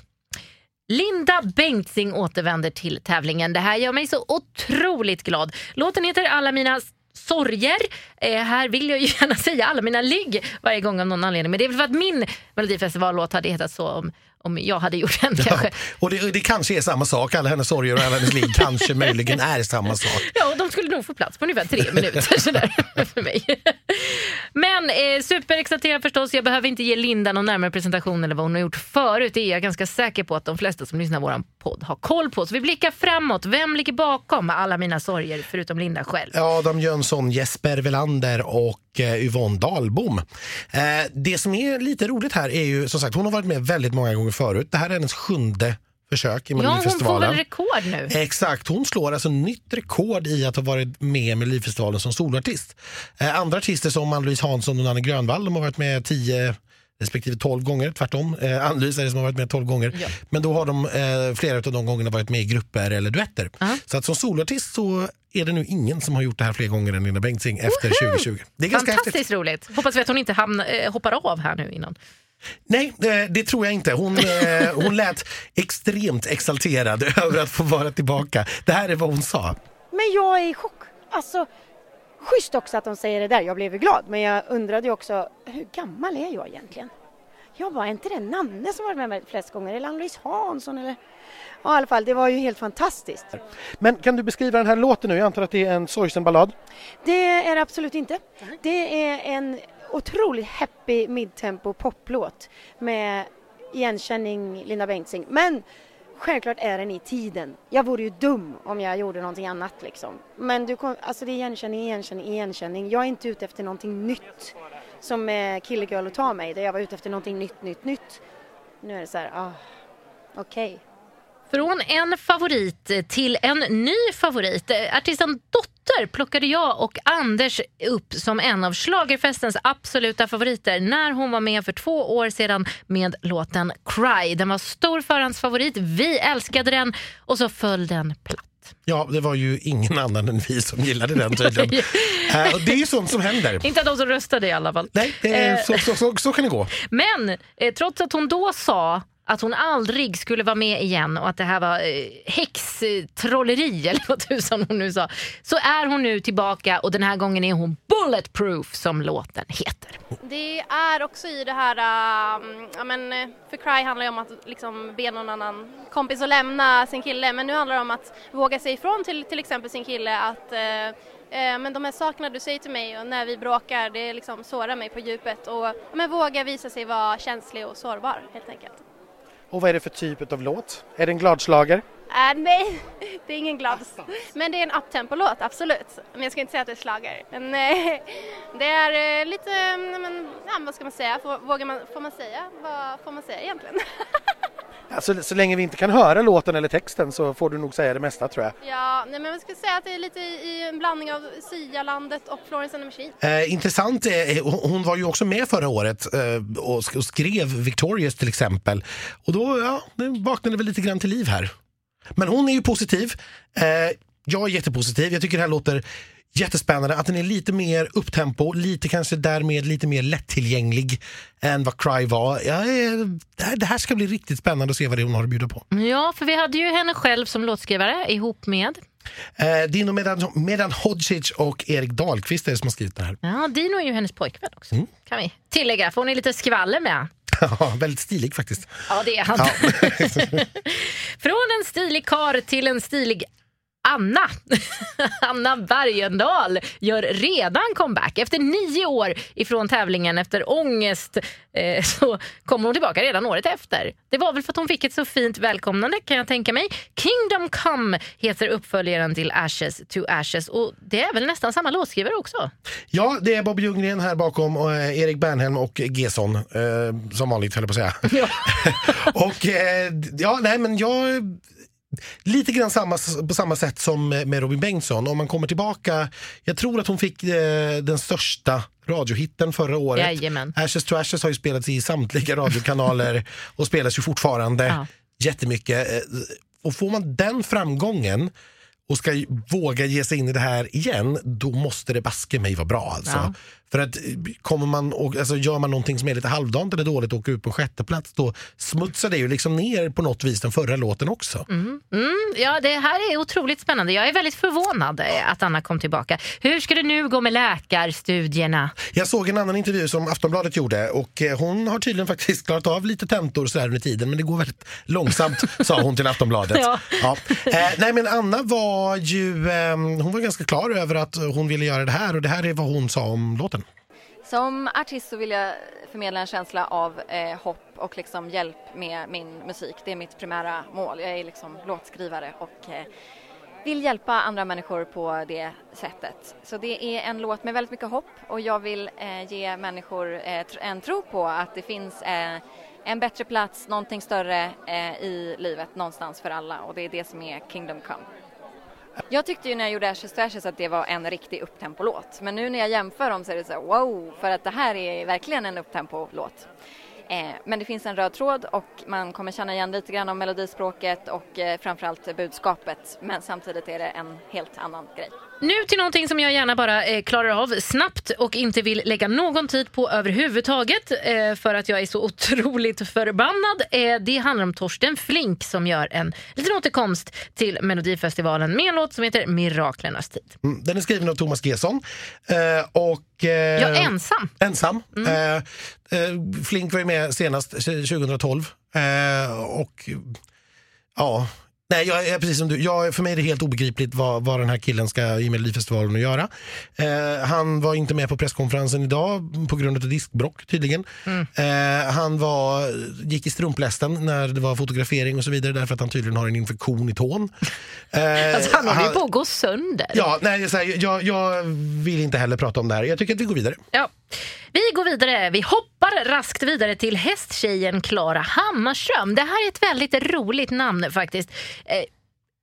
[0.88, 3.52] Linda Bengtzing återvänder till tävlingen.
[3.52, 5.56] Det här gör mig så otroligt glad.
[5.74, 6.80] Låten heter Alla mina
[7.12, 7.78] sorger.
[8.16, 11.50] Eh, här vill jag ju gärna säga alla mina ligg varje gång av någon anledning.
[11.50, 14.12] Men det är väl för att min Melodifestivallåt hade hetat så om,
[14.44, 15.66] om jag hade gjort den kanske.
[15.66, 17.34] Ja, och det, det kanske är samma sak.
[17.34, 20.22] Alla hennes sorger och alla hennes ligg kanske möjligen är samma sak.
[20.34, 22.74] Ja, de skulle nog få plats på ungefär tre minuter sådär,
[23.14, 23.44] för mig.
[24.52, 26.34] Men eh, superexalterad förstås.
[26.34, 29.34] Jag behöver inte ge Linda någon närmare presentation eller vad hon har gjort förut.
[29.34, 31.96] Det är jag ganska säker på att de flesta som lyssnar på vår podd har
[31.96, 32.46] koll på.
[32.46, 33.46] Så vi blickar framåt.
[33.46, 36.30] Vem ligger bakom alla mina sorger förutom Linda själv?
[36.34, 40.18] Adam Jönsson, Jesper Velander och eh, Yvonne Dahlbom.
[40.70, 40.82] Eh,
[41.14, 43.94] det som är lite roligt här är ju som sagt, hon har varit med väldigt
[43.94, 44.68] många gånger förut.
[44.70, 45.76] Det här är hennes sjunde
[46.10, 47.28] försök i Ja, hon får Melodifestivalen.
[47.30, 48.08] väl rekord nu.
[48.20, 52.76] Exakt, hon slår alltså nytt rekord i att ha varit med i Melodifestivalen som soloartist.
[53.18, 56.54] Eh, andra artister som Ann-Louise Hansson och Nanne Grönvall de har varit med 10
[57.00, 58.36] respektive 12 gånger, tvärtom.
[58.40, 59.92] Eh, Ann-Louise är det som har varit med 12 gånger.
[60.00, 60.08] Ja.
[60.30, 63.50] Men då har de eh, flera av de gångerna varit med i grupper eller duetter.
[63.58, 63.76] Ja.
[63.86, 66.66] Så att som soloartist så är det nu ingen som har gjort det här fler
[66.66, 68.36] gånger än Linda Bengtzing efter 2020.
[68.56, 69.36] Det är ganska Fantastiskt häftigt.
[69.36, 69.70] roligt.
[69.76, 71.94] Hoppas vi att hon inte hamn, eh, hoppar av här nu innan.
[72.68, 73.92] Nej, eh, det tror jag inte.
[73.92, 74.24] Hon, eh,
[74.74, 78.46] hon lät extremt exalterad över att få vara tillbaka.
[78.64, 79.54] Det här är vad hon sa.
[79.90, 80.72] Men jag är i chock.
[81.12, 81.46] Alltså,
[82.20, 83.40] schysst också att de säger det där.
[83.40, 86.88] Jag blev ju glad, men jag undrade ju också hur gammal är jag egentligen?
[87.54, 89.74] Jag bara, är inte det Nanne som varit med mig flest gånger?
[89.74, 90.78] Eller Ann-Louise Hansson?
[90.78, 90.94] Eller...
[91.62, 93.26] Ja, i alla fall, det var ju helt fantastiskt.
[93.78, 95.16] Men kan du beskriva den här låten nu?
[95.16, 96.52] Jag antar att det är en sorgsen ballad.
[97.04, 98.18] Det är det absolut inte.
[98.62, 99.58] Det är en
[99.90, 103.24] otroligt happy midtempo poplåt med
[103.72, 105.26] igenkänning Linda Bengtzing.
[105.28, 105.62] Men
[106.20, 107.56] självklart är den i tiden.
[107.70, 110.18] Jag vore ju dum om jag gjorde någonting annat liksom.
[110.36, 112.88] Men du kom, alltså det är igenkänning, igenkänning, igenkänning.
[112.88, 114.54] Jag är inte ute efter någonting nytt
[115.00, 116.54] som eh, Killegirl och ta mig.
[116.54, 118.22] Där jag var ute efter någonting nytt, nytt, nytt.
[118.80, 119.52] Nu är det så här, ah,
[120.34, 120.78] okej.
[121.50, 124.70] Från en favorit till en ny favorit.
[124.92, 131.30] Artisten Dotter plockade jag och Anders upp som en av schlagerfestens absoluta favoriter när hon
[131.30, 134.34] var med för två år sedan med låten Cry.
[134.34, 138.44] Den var stor förhandsfavorit, vi älskade den och så föll den platt.
[138.84, 141.68] Ja, det var ju ingen annan än vi som gillade den tydligen.
[142.54, 143.60] Och det är ju sånt som händer.
[143.66, 144.88] Inte de som röstade i alla fall.
[144.92, 146.66] Nej, är, så, så, så, så kan det gå.
[146.90, 151.28] Men eh, trots att hon då sa att hon aldrig skulle vara med igen och
[151.28, 155.08] att det här var eh, häxtrolleri eller vad tusan hon nu sa.
[155.42, 159.98] Så är hon nu tillbaka och den här gången är hon bulletproof som låten heter.
[160.22, 161.76] Det är också i det här,
[162.40, 166.22] um, ja men eh, för Cry handlar ju om att liksom be någon annan kompis
[166.22, 169.38] att lämna sin kille men nu handlar det om att våga säga ifrån till till
[169.38, 173.06] exempel sin kille att eh, eh men de här sakerna du säger till mig och
[173.06, 177.18] när vi bråkar det liksom sårar mig på djupet och men våga visa sig vara
[177.18, 178.89] känslig och sårbar helt enkelt.
[179.50, 180.84] Och vad är det för typ av låt?
[180.96, 181.82] Är det en gladslager?
[182.14, 182.80] Äh, nej,
[183.26, 183.78] det är ingen glad.
[184.34, 185.98] Men det är en uptempo-låt, absolut.
[186.12, 187.22] Men jag ska inte säga att det är slager.
[187.30, 188.00] Men eh,
[188.58, 191.18] det är eh, lite, mm, men, ja, vad ska man säga?
[191.22, 192.40] Får, vågar man, får man säga?
[192.62, 193.74] Vad får man säga egentligen?
[194.92, 197.94] Alltså, så länge vi inte kan höra låten eller texten så får du nog säga
[197.94, 198.52] det mesta tror jag.
[198.68, 201.20] ja, nej, men jag skulle säga att det är lite i i en blandning av
[201.50, 203.12] Sia-landet och Florence and the Machine.
[203.20, 204.12] Eh, intressant, eh,
[204.70, 206.20] hon var ju också med förra året eh,
[206.58, 208.84] och, sk- och skrev Victorious till exempel.
[209.26, 209.82] Och då ja,
[210.24, 211.50] vaknade väl lite grann till liv här.
[212.10, 213.12] Men hon är ju positiv.
[213.56, 213.64] Eh,
[214.24, 215.12] jag är jättepositiv.
[215.12, 215.84] Jag tycker det här låter
[216.32, 216.96] jättespännande.
[216.96, 221.02] Att den är lite mer upptempo, lite kanske därmed lite mer lättillgänglig
[221.40, 222.40] än vad Cry var.
[222.40, 225.14] Jag är, det, här, det här ska bli riktigt spännande att se vad det hon
[225.14, 225.64] har att bjuda på.
[225.68, 228.78] Ja, för vi hade ju henne själv som låtskrivare ihop med
[229.36, 233.16] Eh, Dino Medan, Medan Hodzic och Erik Dahlqvist är det som har skrivit den här.
[233.20, 234.74] Ja, Dino är ju hennes pojkvän också.
[235.04, 237.06] Kan vi tillägga, för hon är lite skvaller med.
[237.60, 238.68] Ja, väldigt stilig faktiskt.
[238.88, 239.38] Ja, det är han.
[241.18, 243.24] Från en stilig kar till en stilig
[243.90, 244.30] Anna.
[245.20, 248.18] Anna Bergendahl gör redan comeback.
[248.18, 251.16] Efter nio år ifrån tävlingen efter ångest
[251.52, 253.92] eh, så kommer hon tillbaka redan året efter.
[254.10, 256.68] Det var väl för att hon fick ett så fint välkomnande kan jag tänka mig.
[256.96, 262.14] Kingdom Come heter uppföljaren till Ashes to Ashes och det är väl nästan samma låtskrivare
[262.14, 262.50] också?
[262.90, 266.36] Ja, det är Bob Ljunggren här bakom, och, eh, Erik Bernhelm och Gesson.
[266.36, 268.26] Eh, som vanligt höll jag på att säga.
[269.14, 271.22] och eh, ja, nej men jag...
[272.22, 272.98] Lite grann samma,
[273.28, 275.08] på samma sätt som med Robin Bengtsson.
[275.08, 276.08] Om man kommer tillbaka,
[276.44, 280.04] jag tror att hon fick eh, den största radiohitten förra året.
[280.04, 280.52] Jajamän.
[280.56, 284.86] Ashes to Ashes har ju spelats i samtliga radiokanaler och spelas ju fortfarande Ja.
[285.24, 285.92] jättemycket.
[285.92, 285.98] Eh,
[286.64, 288.30] Och får man den framgången
[288.88, 289.10] och ska
[289.50, 292.92] våga ge sig in i det här igen, då måste det baske mig vara bra.
[292.96, 293.12] Alltså.
[293.16, 293.34] Ja.
[293.72, 294.02] För att eh,
[294.42, 297.32] kommer man, och, alltså, gör man någonting som är lite halvdant eller dåligt och åker
[297.32, 300.76] ut på sjätte plats då smutsar det ju liksom ner på något vis den förra
[300.76, 301.46] låten också.
[301.48, 301.80] Mm,
[302.36, 303.92] ja, det här är otroligt spännande.
[303.92, 306.18] Jag är väldigt förvånad eh, att Anna kom tillbaka.
[306.40, 308.70] Hur ska det nu gå med läkarstudierna?
[308.92, 312.66] Jag såg en annan intervju som Aftonbladet gjorde och eh, hon har tydligen faktiskt klarat
[312.66, 316.06] av lite tentor så här under tiden men det går väldigt långsamt sa hon till
[316.06, 316.58] Aftonbladet.
[317.02, 317.16] Ja.
[317.44, 321.64] Eh, nej men Anna var ju, eh, hon var ganska klar över att hon ville
[321.64, 323.59] göra det här och det här är vad hon sa om låten.
[324.30, 325.54] Som artist så vill jag
[325.90, 329.76] förmedla en känsla av eh, hopp och liksom hjälp med min musik.
[329.84, 331.00] Det är mitt primära mål.
[331.00, 332.86] Jag är liksom låtskrivare och eh,
[333.64, 336.36] vill hjälpa andra människor på det sättet.
[336.42, 340.14] Så det är en låt med väldigt mycket hopp och jag vill eh, ge människor
[340.14, 342.38] eh, en tro på att det finns eh,
[342.84, 347.04] en bättre plats, någonting större eh, i livet någonstans för alla och det är det
[347.04, 348.04] som är Kingdom Come.
[349.08, 352.20] Jag tyckte ju när jag gjorde Ashes to Ashes att det var en riktig upptempo-låt.
[352.20, 354.50] Men nu när jag jämför dem så är det så här, wow, för att det
[354.50, 356.48] här är verkligen en upptempo-låt.
[357.08, 360.18] Eh, men det finns en röd tråd och man kommer känna igen lite grann om
[360.18, 362.98] melodispråket och eh, framförallt budskapet.
[363.00, 365.10] Men samtidigt är det en helt annan grej.
[365.42, 369.08] Nu till någonting som jag gärna bara eh, klarar av snabbt och inte vill lägga
[369.08, 373.62] någon tid på överhuvudtaget eh, för att jag är så otroligt förbannad.
[373.70, 378.74] Eh, det handlar om Torsten Flink som gör en liten återkomst till Melodifestivalen med en
[378.74, 380.34] låt som heter Miraklernas tid.
[380.44, 381.80] Mm, Den är skriven av Thomas Gesson.
[382.28, 382.36] Eh,
[382.72, 384.28] och, eh, Ja, ensam.
[384.38, 384.82] Ensam.
[385.06, 385.42] Eh, eh,
[386.44, 388.46] Flink var ju med senast 2012.
[388.74, 389.88] Eh, och
[390.96, 391.26] ja,
[391.70, 392.62] nej, jag är precis som du.
[392.62, 395.94] Jag, för mig är det helt obegripligt vad, vad den här killen ska i Melodifestivalen
[395.94, 396.28] att göra.
[396.76, 400.84] Eh, han var inte med på presskonferensen idag på grund av diskbrock tydligen.
[401.34, 402.72] Eh, han var,
[403.04, 406.28] gick i strumplästen när det var fotografering och så vidare därför att han tydligen har
[406.28, 407.28] en infektion i tån.
[407.92, 409.86] Eh, Alltså, han håller ju på att gå sönder.
[409.94, 411.42] Ja, nej, här, jag, jag
[411.84, 412.82] vill inte heller prata om det här.
[412.84, 413.54] Jag tycker att vi går vidare.
[413.70, 413.88] Ja.
[414.52, 415.30] Vi går vidare.
[415.30, 419.14] Vi hoppar raskt vidare till hästtjejen Klara Hammarström.
[419.14, 421.30] Det här är ett väldigt roligt namn faktiskt.
[421.64, 421.82] Eh,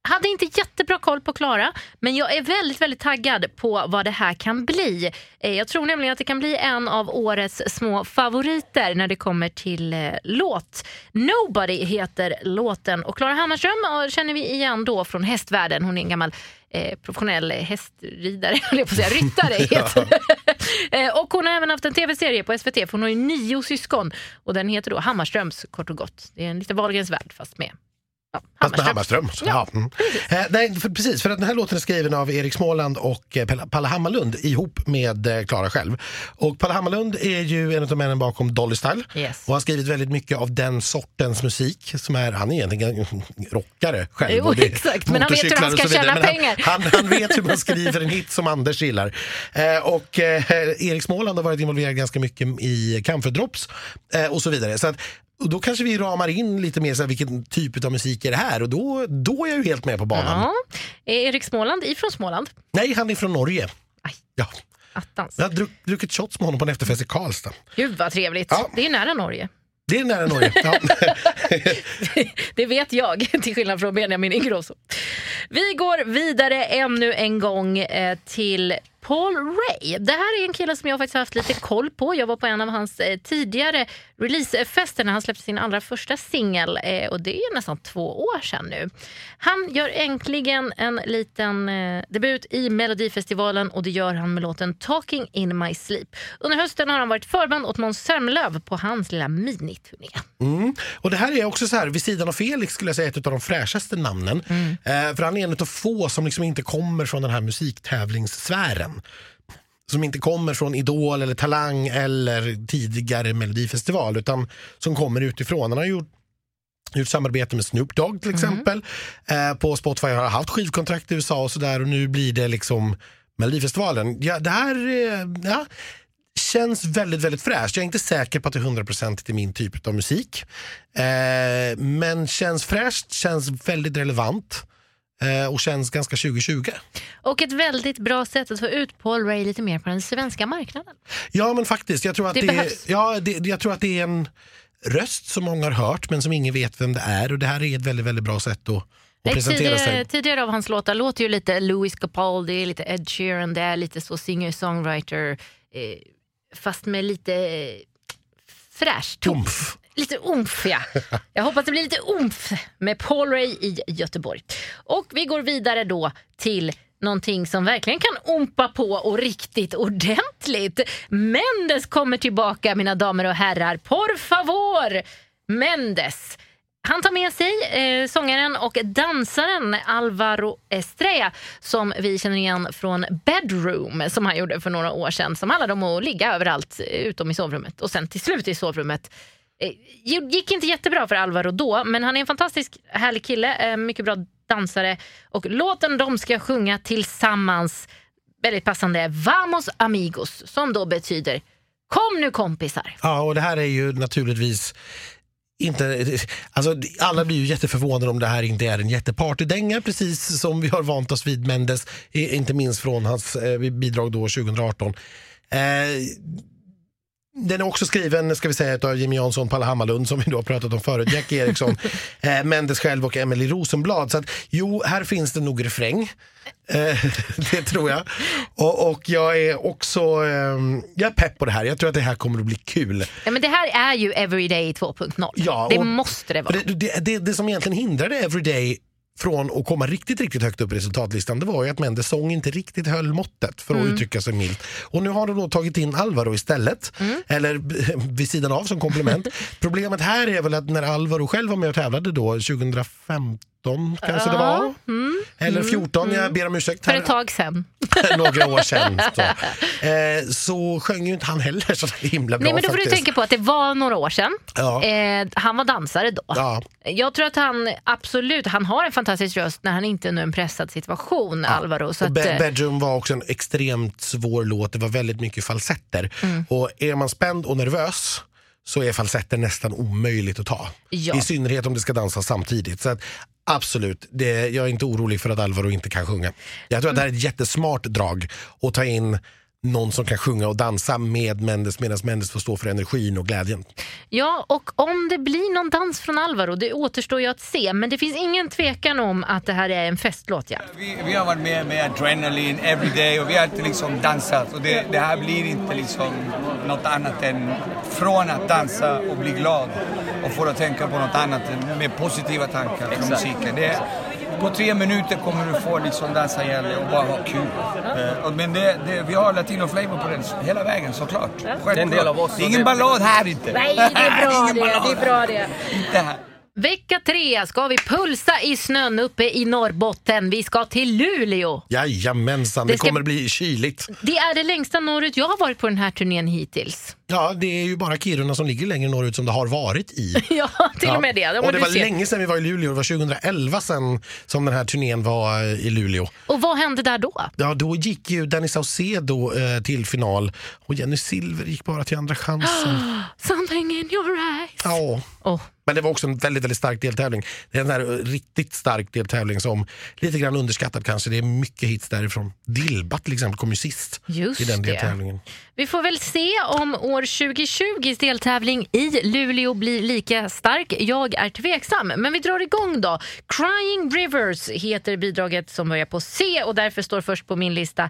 [0.10, 4.12] hade inte jättebra koll på Klara, men jag är väldigt, väldigt taggad på vad det
[4.12, 5.12] här kan bli.
[5.39, 9.15] Eh, Jag tror nämligen att det kan bli en av årets små favoriter när det
[9.15, 10.88] kommer till eh, låt.
[11.12, 15.84] Nobody heter låten och Klara Hammarström känner vi igen då från hästvärlden.
[15.84, 16.32] Hon är en gammal
[16.69, 20.08] eh, professionell hästridare, höll jag på att säga, ryttare heter
[20.92, 23.64] Eh, och hon har även haft en tv-serie på SVT för hon har ju nio
[23.64, 24.12] syskon
[24.44, 26.32] och den heter då Hammarströms kort och gott.
[26.36, 27.72] Det är en lite Wahlgrens värld fast med
[28.62, 29.30] Fast med Hammarström.
[29.34, 29.67] Så, ja.
[29.73, 29.89] Mm.
[30.30, 33.38] Eh, nej, för, precis, för att den här låten är skriven av Erik Småland och
[33.38, 35.97] eh, Palle Hammarlund ihop med eh, Klara själv.
[36.26, 39.43] Och Palle Hammarlund är ju en av männen bakom Dolly Style Yes.
[39.47, 43.06] och har skrivit väldigt mycket av den sortens musik som är, han är egentligen
[43.52, 44.32] rockare själv.
[44.38, 46.56] Jo, det exakt, men han vet hur han ska tjäna pengar.
[46.60, 49.15] Han, han, han vet hur man skriver en hit som Anders gillar.
[49.54, 50.43] Eh, och eh,
[50.80, 53.69] Erik Småland har varit involverad ganska mycket i Camphor Drops
[54.13, 54.78] eh, och så vidare.
[54.78, 54.95] Så att,
[55.39, 58.32] och då kanske vi ramar in lite mer så här, vilken typ av musik är
[58.32, 60.41] det här och då, då är jag ju helt med på banan.
[60.41, 60.54] Ja.
[61.13, 62.50] Är Erik Småland ifrån Småland?
[62.73, 63.67] Nej, han är från Norge.
[64.36, 64.47] Ja.
[64.93, 65.36] Attans.
[65.38, 67.52] Jag har druck, druckit shots med honom på en efterfest i Karlstad.
[67.76, 68.52] Gud vad trevligt.
[68.52, 68.69] Ja.
[68.76, 69.50] Det är nära Norge.
[69.88, 70.52] Det är nära Norge.
[70.56, 70.80] Ja.
[72.56, 74.73] Det vet jag, till skillnad från Benjamin Ingrosso.
[75.50, 79.98] Vi går vidare ännu en gång eh, till Paul Ray.
[79.98, 82.15] Det här är en kille som jag faktiskt haft lite koll på.
[82.15, 83.86] Jag var på en av hans eh, tidigare
[84.20, 88.41] releasefester när han släppte sin allra första singel eh, och det är nästan två år
[88.41, 88.89] sedan nu.
[89.38, 91.72] Han gör äntligen en liten
[92.10, 96.15] debut i Melodifestivalen och det gör han med låten Talking in my sleep.
[96.39, 100.08] Under hösten har han varit förband åt Måns Zelmerlöw på hans lilla miniturné.
[100.39, 100.76] Mm.
[100.96, 103.17] Och det här är också så här, vid sidan av Felix skulle jag säga ett
[103.17, 104.43] av de fräschaste namnen.
[104.84, 109.02] Eh, för han är en av få som liksom inte kommer från den här musiktävlingssfären.
[109.92, 115.72] Som inte kommer från Idol eller Talang eller tidigare Melodifestival utan som kommer utifrån.
[115.72, 116.10] Han har gjort
[116.96, 118.84] gjort samarbete med Snoop Dogg till exempel.
[119.26, 122.96] Eh, på Spotify har haft skivkontrakt i USA och sådär och nu blir det liksom
[123.38, 124.22] Melodifestivalen.
[124.22, 125.66] Ja, det här eh, ja,
[126.40, 127.76] känns väldigt, väldigt fräscht.
[127.76, 130.46] Jag är inte säker på att det är 100% i min typ av musik.
[130.96, 134.68] Eh, men känns fräscht, känns väldigt relevant eh,
[135.52, 136.64] och känns ganska 2020.
[137.22, 140.46] Och ett väldigt bra sätt att få ut Paul Ray lite mer på den svenska
[140.46, 140.96] marknaden.
[141.32, 142.86] Ja men faktiskt, jag tror att Det det, behövs.
[142.90, 144.30] ja, det, jag tror att det är en
[144.86, 147.64] röst som många har hört men som ingen vet vem det är och det här
[147.64, 148.84] är ett väldigt, väldigt bra sätt att,
[149.46, 150.06] tidigare, sig.
[150.06, 154.02] tidigare av hans låtar låter ju lite Louis Capaldi, lite Ed Sheeran, det är lite
[154.02, 155.32] så singer-songwriter
[155.74, 155.98] eh,
[156.56, 157.76] fast med lite eh,
[158.72, 159.28] fräscht.
[159.28, 159.78] Umf.
[159.98, 160.80] Lite umf ja.
[161.34, 164.42] Jag hoppas det blir lite umf med Paul Ray i Göteborg.
[164.74, 170.80] Och vi går vidare då till någonting som verkligen kan ompa på och riktigt ordentligt.
[171.10, 173.78] Mendes kommer tillbaka mina damer och herrar.
[173.78, 175.02] Por favor!
[175.48, 176.38] Mendes.
[176.88, 183.06] Han tar med sig eh, sångaren och dansaren Alvaro Estrella som vi känner igen från
[183.26, 187.02] Bedroom som han gjorde för några år sedan som handlade om att ligga överallt eh,
[187.02, 189.12] utom i sovrummet och sen till slut i sovrummet.
[189.60, 189.72] Eh,
[190.30, 194.06] gick inte jättebra för Alvaro då men han är en fantastisk härlig kille, eh, mycket
[194.06, 194.15] bra
[194.50, 194.98] dansare
[195.30, 197.88] och låten de ska sjunga tillsammans
[198.43, 201.41] väldigt passande är Vamos amigos som då betyder
[201.88, 202.96] Kom nu kompisar.
[203.02, 204.74] Ja, och det här är ju naturligtvis
[205.60, 206.17] inte,
[206.52, 210.67] alltså, alla blir ju jätteförvånade om det här inte är en jättepartydänga precis som vi
[210.67, 214.93] har vant oss vid Mendes, inte minst från hans eh, bidrag då 2018.
[215.50, 215.60] Eh,
[217.38, 220.38] den är också skriven ska vi säga, av Jimmy Jansson, Palle Hammarlund som vi då
[220.38, 221.78] har pratat om förut, Jack Eriksson,
[222.21, 224.12] eh, Mendes själv och Emily Rosenblad.
[224.12, 226.12] Så att, jo, här finns det nog refräng.
[226.69, 226.78] Eh,
[227.52, 228.02] det tror jag.
[228.56, 230.58] Och, och jag är också eh,
[230.95, 231.65] jag är pepp på det här.
[231.65, 233.06] Jag tror att det här kommer att bli kul.
[233.26, 235.30] Ja, men det här är ju Everyday 2.0.
[235.36, 236.58] Ja, det måste det vara.
[236.65, 238.78] Det, det, det, det som egentligen hindrade Everyday
[239.18, 242.32] från att komma riktigt, riktigt högt upp i resultatlistan det var ju att Mendes sång
[242.32, 243.94] inte riktigt höll måttet för att Mm.
[243.94, 244.64] uttrycka sig milt.
[244.84, 247.22] Och nu har de då tagit in Alvaro istället, Mm.
[247.28, 247.56] eller
[248.18, 249.28] vid sidan av som komplement.
[249.60, 254.30] Problemet här är väl att när Alvaro själv var med och tävlade då 2015 kanske
[254.30, 256.34] det Ja, var, mm, eller mm, 14, jag mm.
[256.34, 256.86] ber om ursäkt.
[256.86, 257.65] För ett tag sen.
[258.17, 259.02] några år sedan.
[259.15, 259.22] Så,
[259.88, 262.89] eh, så sjöng ju inte han heller så himla bra Nej, men då får faktiskt.
[262.89, 264.38] du tänka på att det var några år sedan.
[264.56, 264.84] Ja.
[264.84, 266.22] Eh, han var dansare då.
[266.28, 266.62] Ja.
[266.84, 270.22] Jag tror att han absolut, han har en fantastisk röst när han inte är i
[270.22, 271.93] en pressad situation, Alvaro.
[271.93, 274.72] Så och Be- eh, Bedroom var också en extremt svår låt.
[274.74, 276.10] Det var väldigt mycket falsetter.
[276.24, 276.46] Mm.
[276.50, 278.22] Och är man spänd och nervös
[278.68, 280.70] så är falsetter nästan omöjligt att ta.
[280.90, 281.18] Ja.
[281.18, 282.82] I synnerhet om det ska dansas samtidigt.
[282.82, 283.02] Så att,
[283.44, 286.34] absolut, det, jag är inte orolig för att Alvaro inte kan sjunga.
[286.68, 288.28] Jag tror att det här är ett jättesmart drag
[288.62, 289.18] att ta in
[289.63, 293.28] någon som kan sjunga och dansa med Mendes medan Mendes får stå för energin och
[293.28, 293.63] glädjen.
[294.10, 297.74] Ja, och om det blir någon dans från Alvaro, det återstår ju att se.
[297.74, 300.52] Men det finns ingen tvekan om att det här är en festlåt.
[300.52, 300.58] Ja.
[300.78, 304.54] Vi, vi har varit med med adrenalin every day och vi har alltid liksom dansat
[304.54, 306.13] och det, det här blir inte liksom
[306.67, 307.54] något annat än
[307.89, 309.70] från att dansa och bli glad
[310.24, 311.41] och få att tänka på något annat
[311.78, 313.56] med positiva tankar från musiken.
[313.56, 313.78] Det är,
[314.41, 317.41] på tre minuter kommer du få liksom dansa ihjäl dig och bara ha kul.
[317.97, 321.30] Eh, och- Men det, det, vi har latino flavor på den hela vägen såklart.
[321.43, 321.76] Självklart.
[321.76, 323.52] Det är en del av oss Det är ingen ballad här inte.
[323.54, 324.89] Nej, det är bra det.
[324.89, 325.47] Det är bra det.
[325.78, 326.15] Inte här.
[326.62, 330.30] Vecka tre ska vi pulsa i snön uppe i Norrbotten.
[330.30, 331.62] Vi ska till Luleå.
[331.70, 333.88] Jajamensan, Det det ska- kommer bli kyligt.
[334.02, 336.96] Det är det längsta norrut jag har varit på den här turnén hittills.
[337.08, 340.15] Ja, det är ju bara Kiruna som ligger längre norrut som det har varit i.
[340.30, 341.22] Ja, till och med det.
[341.22, 341.80] Ja, och det var ser.
[341.80, 345.43] länge sedan vi var i Luleå, det var 2011 sedan som den här turnén var
[345.43, 346.08] eh, i Luleå.
[346.28, 347.22] Och vad hände där då?
[347.36, 350.32] Ja, då gick ju Danny Saucedo eh, till final
[350.65, 353.02] och Jenny Silver gick bara till andra chansen.
[353.28, 354.52] Something in your eyes.
[354.63, 355.02] Ja.
[355.28, 355.42] Oh.
[355.66, 357.22] Men det var också en väldigt, väldigt stark deltävling.
[357.52, 361.10] Det är en där eh, riktigt stark deltävling som lite grann underskattad kanske.
[361.10, 362.34] Det är mycket hits därifrån.
[362.46, 364.72] Dilba till exempel kom ju sist Just i den det.
[364.72, 365.20] deltävlingen.
[365.56, 370.74] Vi får väl se om år 2020s deltävling i Luleå blir lika stark.
[370.80, 373.00] Jag är tveksam, men vi drar igång då.
[373.28, 377.90] Crying Rivers heter bidraget som börjar på C och därför står först på min lista.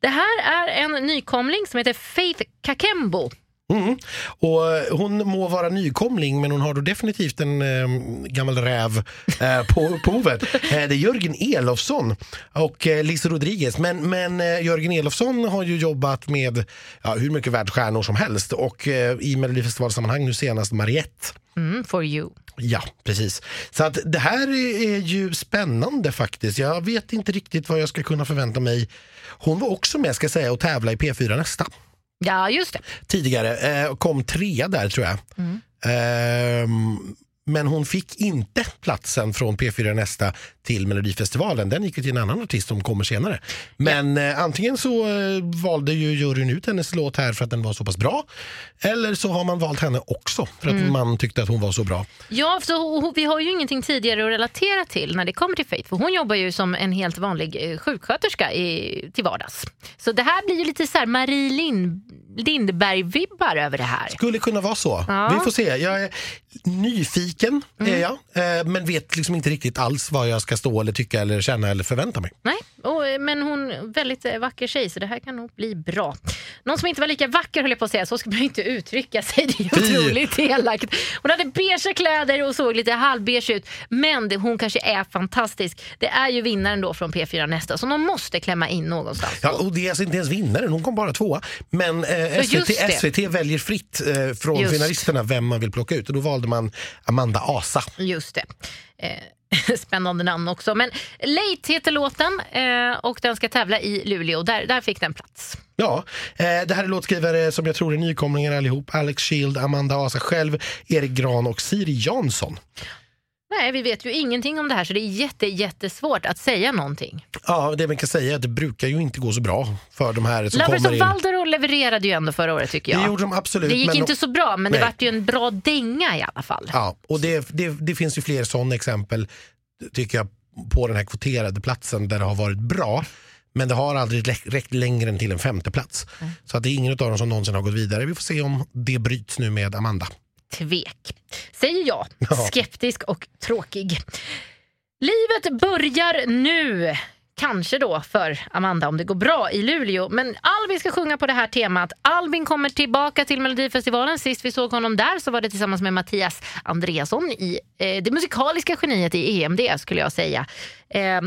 [0.00, 3.30] Det här är en nykomling som heter Faith Kakembo.
[3.72, 3.98] Mm.
[4.38, 7.88] Och eh, hon må vara nykomling men hon har då definitivt en eh,
[8.26, 9.02] gammal räv
[9.40, 10.42] eh, på upphovet.
[10.54, 12.16] Eh, det är Jörgen Elofsson
[12.52, 13.78] och eh, Lisa Rodriguez.
[13.78, 16.64] Men, men eh, Jörgen Elofsson har ju jobbat med
[17.02, 21.26] ja, hur mycket världsstjärnor som helst och eh, i Melodifestivalsammanhang nu senast Mariette.
[21.56, 22.30] Mm, for you.
[22.56, 23.42] Ja, precis.
[23.70, 26.58] Så att det här är är ju spännande faktiskt.
[26.58, 28.88] Jag vet inte riktigt vad jag ska kunna förvänta mig.
[29.38, 31.66] Hon var också med ska jag säga och tävla i P4 nästa
[32.18, 32.80] Ja, just det.
[33.06, 33.56] tidigare.
[33.56, 35.18] Eh, kom trea där tror jag.
[35.36, 35.60] Mm.
[35.84, 36.98] Ehm,
[37.48, 40.32] men hon fick inte platsen från P4 Nästa
[40.66, 41.68] till Melodifestivalen.
[41.68, 43.40] Den gick ju till en annan artist som kommer senare.
[43.76, 47.62] Men eh, antingen så eh, valde ju juryn ut hennes låt här för att den
[47.62, 48.24] var så pass bra.
[48.80, 50.92] Eller så har man valt henne också för att Mm.
[50.92, 52.06] man tyckte att hon var så bra.
[52.28, 55.88] Ja, så vi har ju ingenting tidigare att relatera till när det kommer till Faith.
[55.88, 59.64] För hon jobbar ju som en helt vanlig eh, sjuksköterska i, till vardags.
[59.96, 62.02] Så det här blir ju lite så här Marie Lind,
[62.36, 64.08] Lindberg-vibbar över det här.
[64.08, 65.04] Skulle kunna vara så.
[65.08, 65.28] Ja.
[65.38, 65.62] Vi får se.
[65.76, 66.10] Jag är
[66.64, 67.94] nyfiken, Mm.
[67.94, 68.12] är jag.
[68.12, 71.68] Eh, men vet liksom inte riktigt alls vad jag ska stå eller tycka eller känna
[71.68, 72.30] eller förvänta mig.
[72.42, 75.50] Nej, och, eh, men hon är väldigt eh, vacker tjej så det här kan nog
[75.56, 76.16] bli bra.
[76.64, 78.44] Någon som inte var lika vacker höll jag på att säga, så ska man ju
[78.44, 79.46] inte uttrycka sig.
[79.58, 80.94] Det är otroligt elakt.
[81.22, 83.66] Hon hade beige kläder och såg lite halvbeige ut.
[83.88, 85.80] Men det, hon kanske är fantastisk.
[85.98, 89.38] Det är ju vinnaren då från P4 Nästa, så de måste klämma in någonstans.
[89.42, 91.40] Ja, och det är alltså inte ens vinnaren, hon kom bara tvåa.
[91.70, 92.98] Men eh, SVT.
[92.98, 94.72] SVT väljer fritt eh, från Just.
[94.72, 96.72] finalisterna vem man vill plocka ut och då valde man
[97.04, 97.82] Amanda Asa.
[97.96, 98.44] Just det.
[98.98, 100.74] Eh, spännande namn också.
[100.74, 104.42] Men Late heter låten eh, och den ska tävla i Luleå.
[104.42, 105.56] Där, där fick den plats.
[105.76, 106.04] Ja,
[106.36, 108.94] eh, det här är låtskrivare som jag tror är nykomlingar allihop.
[108.94, 112.58] Alex Shield, Amanda Asa själv, Erik Gran och Siri Jansson.
[113.50, 116.72] Nej, vi vet ju ingenting om det här så det är jätte, jättesvårt att säga
[116.72, 117.26] någonting.
[117.46, 120.12] Ja, det man kan säga är att det brukar ju inte gå så bra för
[120.12, 120.98] de här som Lovers kommer in.
[121.00, 123.00] Valdero levererade ju ändå förra året tycker jag.
[123.00, 123.70] Det gjorde de absolut.
[123.70, 124.86] Det gick men inte de- så bra men det Nej.
[124.88, 126.70] vart ju en bra dänga i alla fall.
[126.72, 129.28] Ja, och det, det, det finns ju fler sådana exempel
[129.92, 130.28] tycker jag
[130.70, 133.04] på den här kvoterade platsen där det har varit bra.
[133.54, 136.06] Men det har aldrig räckt längre än till en femte plats.
[136.44, 138.06] Så att det är ingen av dem som någonsin har gått vidare.
[138.06, 140.06] Vi får se om det bryts nu med Amanda.
[140.52, 141.14] Tvek.
[141.52, 142.36] Säger jag, Ja.
[142.36, 143.98] skeptisk och tråkig.
[145.00, 146.94] Livet börjar nu.
[147.40, 150.08] Kanske då för Amanda om det går bra i Luleå.
[150.08, 151.92] Men Albin ska sjunga på det här temat.
[152.02, 154.18] Albin kommer tillbaka till Melodifestivalen.
[154.18, 158.10] Sist vi såg honom där så var det tillsammans med Mattias Andreasson i eh, det
[158.10, 160.46] musikaliska geniet i EMD skulle jag säga.
[160.90, 161.20] Eh,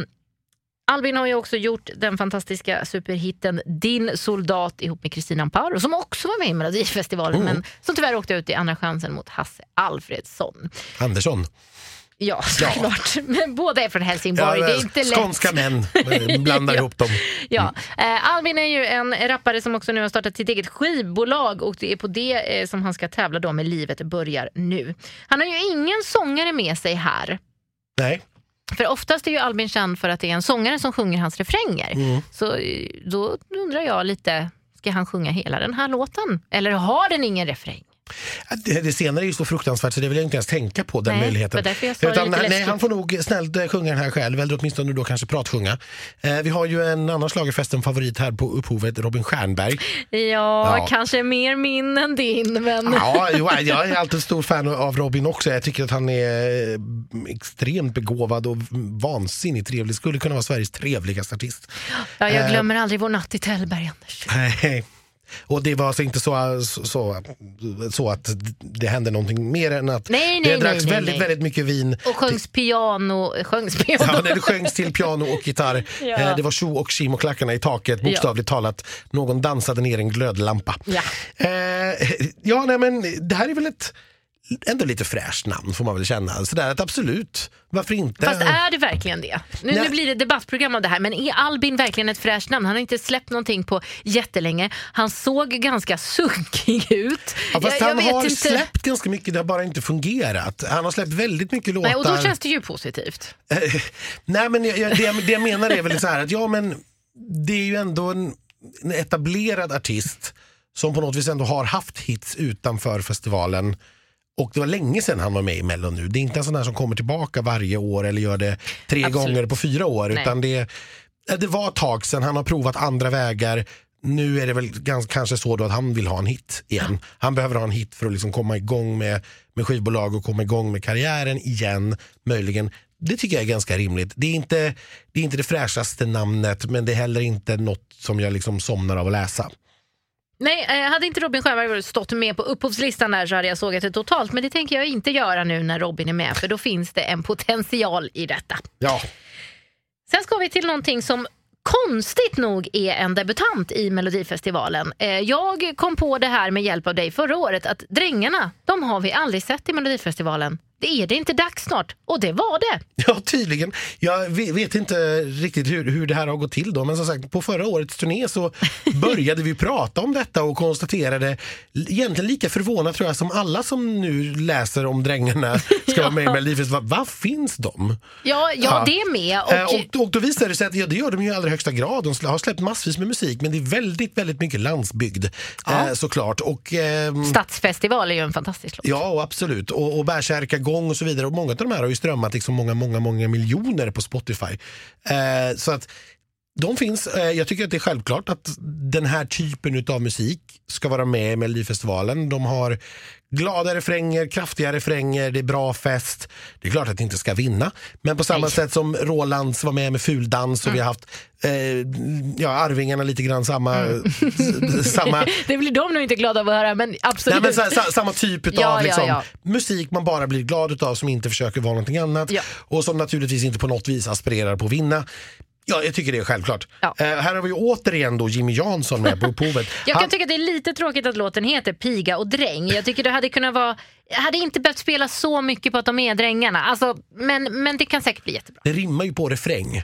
[0.92, 5.94] Albin har ju också gjort den fantastiska superhitten Din soldat ihop med Kristina Amparo som
[5.94, 7.54] också var med i Melodifestivalen Mm.
[7.54, 10.70] men som tyvärr åkte ut i andra chansen mot Hasse Alfredsson.
[11.00, 11.46] Andersson.
[12.18, 13.16] Ja, såklart.
[13.28, 14.60] Men båda är från Helsingborg.
[14.62, 15.14] det är inte lätt.
[15.16, 16.80] skånska män, eh, blandar Ja.
[16.80, 17.08] ihop dem.
[17.50, 17.74] Ja.
[17.98, 21.76] Eh, Albin är ju en rappare som också nu har startat sitt eget skivbolag och
[21.80, 24.94] det är på det eh, som han ska tävla då med Livet börjar nu.
[25.28, 27.40] Han har ju ingen sångare med sig här.
[28.00, 28.22] Nej.
[28.78, 31.38] För oftast är ju Albin känd för att det är en sångare som sjunger hans
[31.38, 31.92] refränger.
[31.92, 32.22] Mm.
[32.32, 36.40] Så eh, då undrar jag lite, ska han sjunga hela den här låten?
[36.50, 37.84] Eller har den ingen refräng?
[38.66, 41.02] Det, det senare är ju så fruktansvärt så det vill jag inte ens tänka på
[41.02, 41.66] den Nej, möjligheten.
[42.02, 45.26] Utan, nej, han får nog snällt eh, sjunga den här själv, eller åtminstone då kanske
[45.28, 45.78] pratsjunga.
[46.22, 49.78] Eh, vi har ju en annan schlagerfesten favorit här på upphovet, Robin Stjernberg.
[50.10, 50.18] Ja,
[50.78, 50.86] Ja.
[50.90, 52.64] kanske mer min än din.
[52.64, 52.94] Men...
[52.94, 55.50] Ja, jo, jag är alltid stor fan av Robin också.
[55.50, 56.80] Jag tycker att han är eh,
[57.36, 58.58] extremt begåvad och
[59.02, 59.96] vansinnigt trevlig.
[59.96, 61.72] Skulle kunna vara Sveriges trevligaste artist.
[62.18, 64.26] Ja, jag Eh, glömmer aldrig vår natt i Tällberg, Anders.
[64.36, 64.84] Nej.
[65.42, 67.22] Och det var alltså inte så, så,
[67.92, 68.30] så att
[68.60, 71.98] det hände någonting mer än att Nej, nej, det dracks nej, väldigt, väldigt mycket vin.
[72.06, 73.44] Och sjöngs piano.
[73.44, 74.04] Sjöngs piano.
[74.14, 75.84] Ja, det sjöngs till piano och gitarr.
[76.02, 76.18] Ja.
[76.18, 78.86] Eh, Det var tjo och tjim och klackarna i taket, bokstavligt talat.
[79.12, 80.76] Någon dansade ner en glödlampa.
[80.86, 81.02] Ja.
[81.38, 81.50] Eh,
[82.42, 83.94] ja, nej, men det här är väl ett
[84.68, 86.46] ändå lite fräscht namn får man väl känna.
[86.46, 88.26] Så där att absolut, varför inte?
[88.26, 89.40] Fast är det verkligen det?
[89.64, 92.66] Nu, nu blir det debattprogram av det här, men är Albin verkligen ett fräscht namn?
[92.66, 94.70] Han har inte släppt någonting på jättelänge.
[94.74, 97.36] Han såg ganska sunkig ut.
[97.54, 98.36] Ja, fast Jag- jag han vet har inte.
[98.36, 100.64] släppt ganska mycket, det har bara inte fungerat.
[100.70, 101.90] Han har släppt väldigt mycket låtar.
[101.90, 103.36] Nej, och då känns det ju positivt.
[104.26, 106.48] Nej, men jag, jag, det, jag- det jag menar är väl så här att ja,
[106.48, 106.76] men
[107.48, 108.34] det är ju ändå en,
[108.84, 110.34] en etablerad artist
[110.78, 113.76] som på något vis ändå har haft hits utanför festivalen.
[114.42, 116.08] Och det var länge sedan han var med i Mello nu.
[116.08, 118.58] Det är inte en sån där som kommer tillbaka varje år eller gör det
[118.90, 119.28] tre Absolut.
[119.28, 120.10] gånger på fyra år.
[120.10, 120.22] Nej.
[120.22, 120.70] Utan det,
[121.28, 123.66] ja, det var ett tag sedan, han har provat andra vägar.
[124.04, 127.00] Nu är det väl ganska, kanske så då att han vill ha en hit igen.
[127.18, 129.22] Han behöver ha en hit för att liksom komma igång med,
[129.56, 131.98] med skivbolag och komma igång med karriären igen.
[132.26, 132.72] Möjligen.
[133.00, 134.14] Det tycker jag är ganska rimligt.
[134.16, 134.76] Det är inte
[135.12, 138.60] det, är inte det fräschaste namnet men det är heller inte något som jag liksom
[138.60, 139.52] somnar av att läsa.
[140.42, 143.82] Nej, eh, hade inte Robin Stjernberg stått med på upphovslistan där så hade jag sågat
[143.82, 144.32] det totalt.
[144.34, 147.02] Men det tänker jag inte göra nu när Robin är med, för då finns det
[147.02, 148.58] en potential i detta.
[148.80, 149.02] Ja.
[150.12, 151.28] Sen ska vi till någonting som
[151.64, 154.94] konstigt nog är en debutant i Melodifestivalen.
[154.98, 158.84] Eh, Jag kom på det här med hjälp av dig förra året att Drängarna, de
[158.84, 160.58] har vi aldrig sett i Melodifestivalen.
[160.82, 161.96] Det är det inte dags snart?
[162.06, 162.80] Och det var det.
[163.08, 163.72] Ja, tydligen.
[164.00, 167.06] Jag ve- vet inte riktigt hur, hur det här har gått till då, men som
[167.06, 168.52] sagt på förra årets turné så
[168.94, 171.38] började vi prata om detta och konstaterade
[171.90, 176.24] egentligen lika förvånat tror jag som alla som nu läser om Drängarna ska vara med
[176.24, 176.88] i Melodifestivalen.
[176.88, 177.96] Vad finns de?
[178.24, 179.38] Ja, ja, det är med.
[179.38, 181.36] Eh, Och, Och, och då visar det sig att ja, det gör de ju i
[181.36, 182.04] allra högsta grad.
[182.04, 185.26] De har släppt massvis med musik men det är väldigt, väldigt mycket landsbygd
[185.68, 186.40] eh, såklart.
[186.42, 188.88] Och, ehm, Stadsfestival är ju en fantastisk låt.
[188.88, 189.72] Ja, och absolut.
[189.72, 190.06] Och, och
[190.72, 191.28] igång och så vidare.
[191.28, 194.58] Och många av de här har ju strömmat liksom många, många, många miljoner på Spotify.
[195.10, 195.88] Eh, så att
[196.60, 197.08] de finns.
[197.08, 198.56] Eh, jag tycker att det är självklart att
[198.92, 202.30] den här typen av musik ska vara med i Melodifestivalen.
[202.30, 202.78] De har
[203.32, 206.28] glada refränger, kraftiga refränger, det är bra fest.
[206.62, 207.72] Det är klart att det inte ska vinna.
[208.02, 211.06] Men på samma sätt som Rolands var med med Fuldans och vi har haft
[211.44, 211.52] eh,
[212.38, 216.56] ja, Arvingarna lite grann samma, s- samma det blir de nog inte glada av att
[216.56, 217.44] höra, men absolut.
[217.44, 219.24] Nej, men så, så, samma typ av Ja, ja, liksom, ja.
[219.44, 223.44] musik man bara blir glad utav som inte försöker vara någonting annat och som naturligtvis
[223.44, 225.06] inte på något vis aspirerar på att vinna.
[225.72, 226.68] Ja, jag tycker det är självklart.
[226.82, 229.68] Eh, här har vi återigen då Jimmy Jansson med på upphovet.
[229.86, 232.68] Jag kan Han- tycka att det är lite tråkigt att låten heter Piga och dräng.
[232.68, 233.78] Jag tycker det hade kunnat vara...
[234.10, 236.62] Jag hade inte behövt spela så mycket på att de är drängarna.
[236.64, 238.62] Alltså, men, men det kan säkert bli jättebra.
[238.64, 239.84] Det rimmar ju på refräng.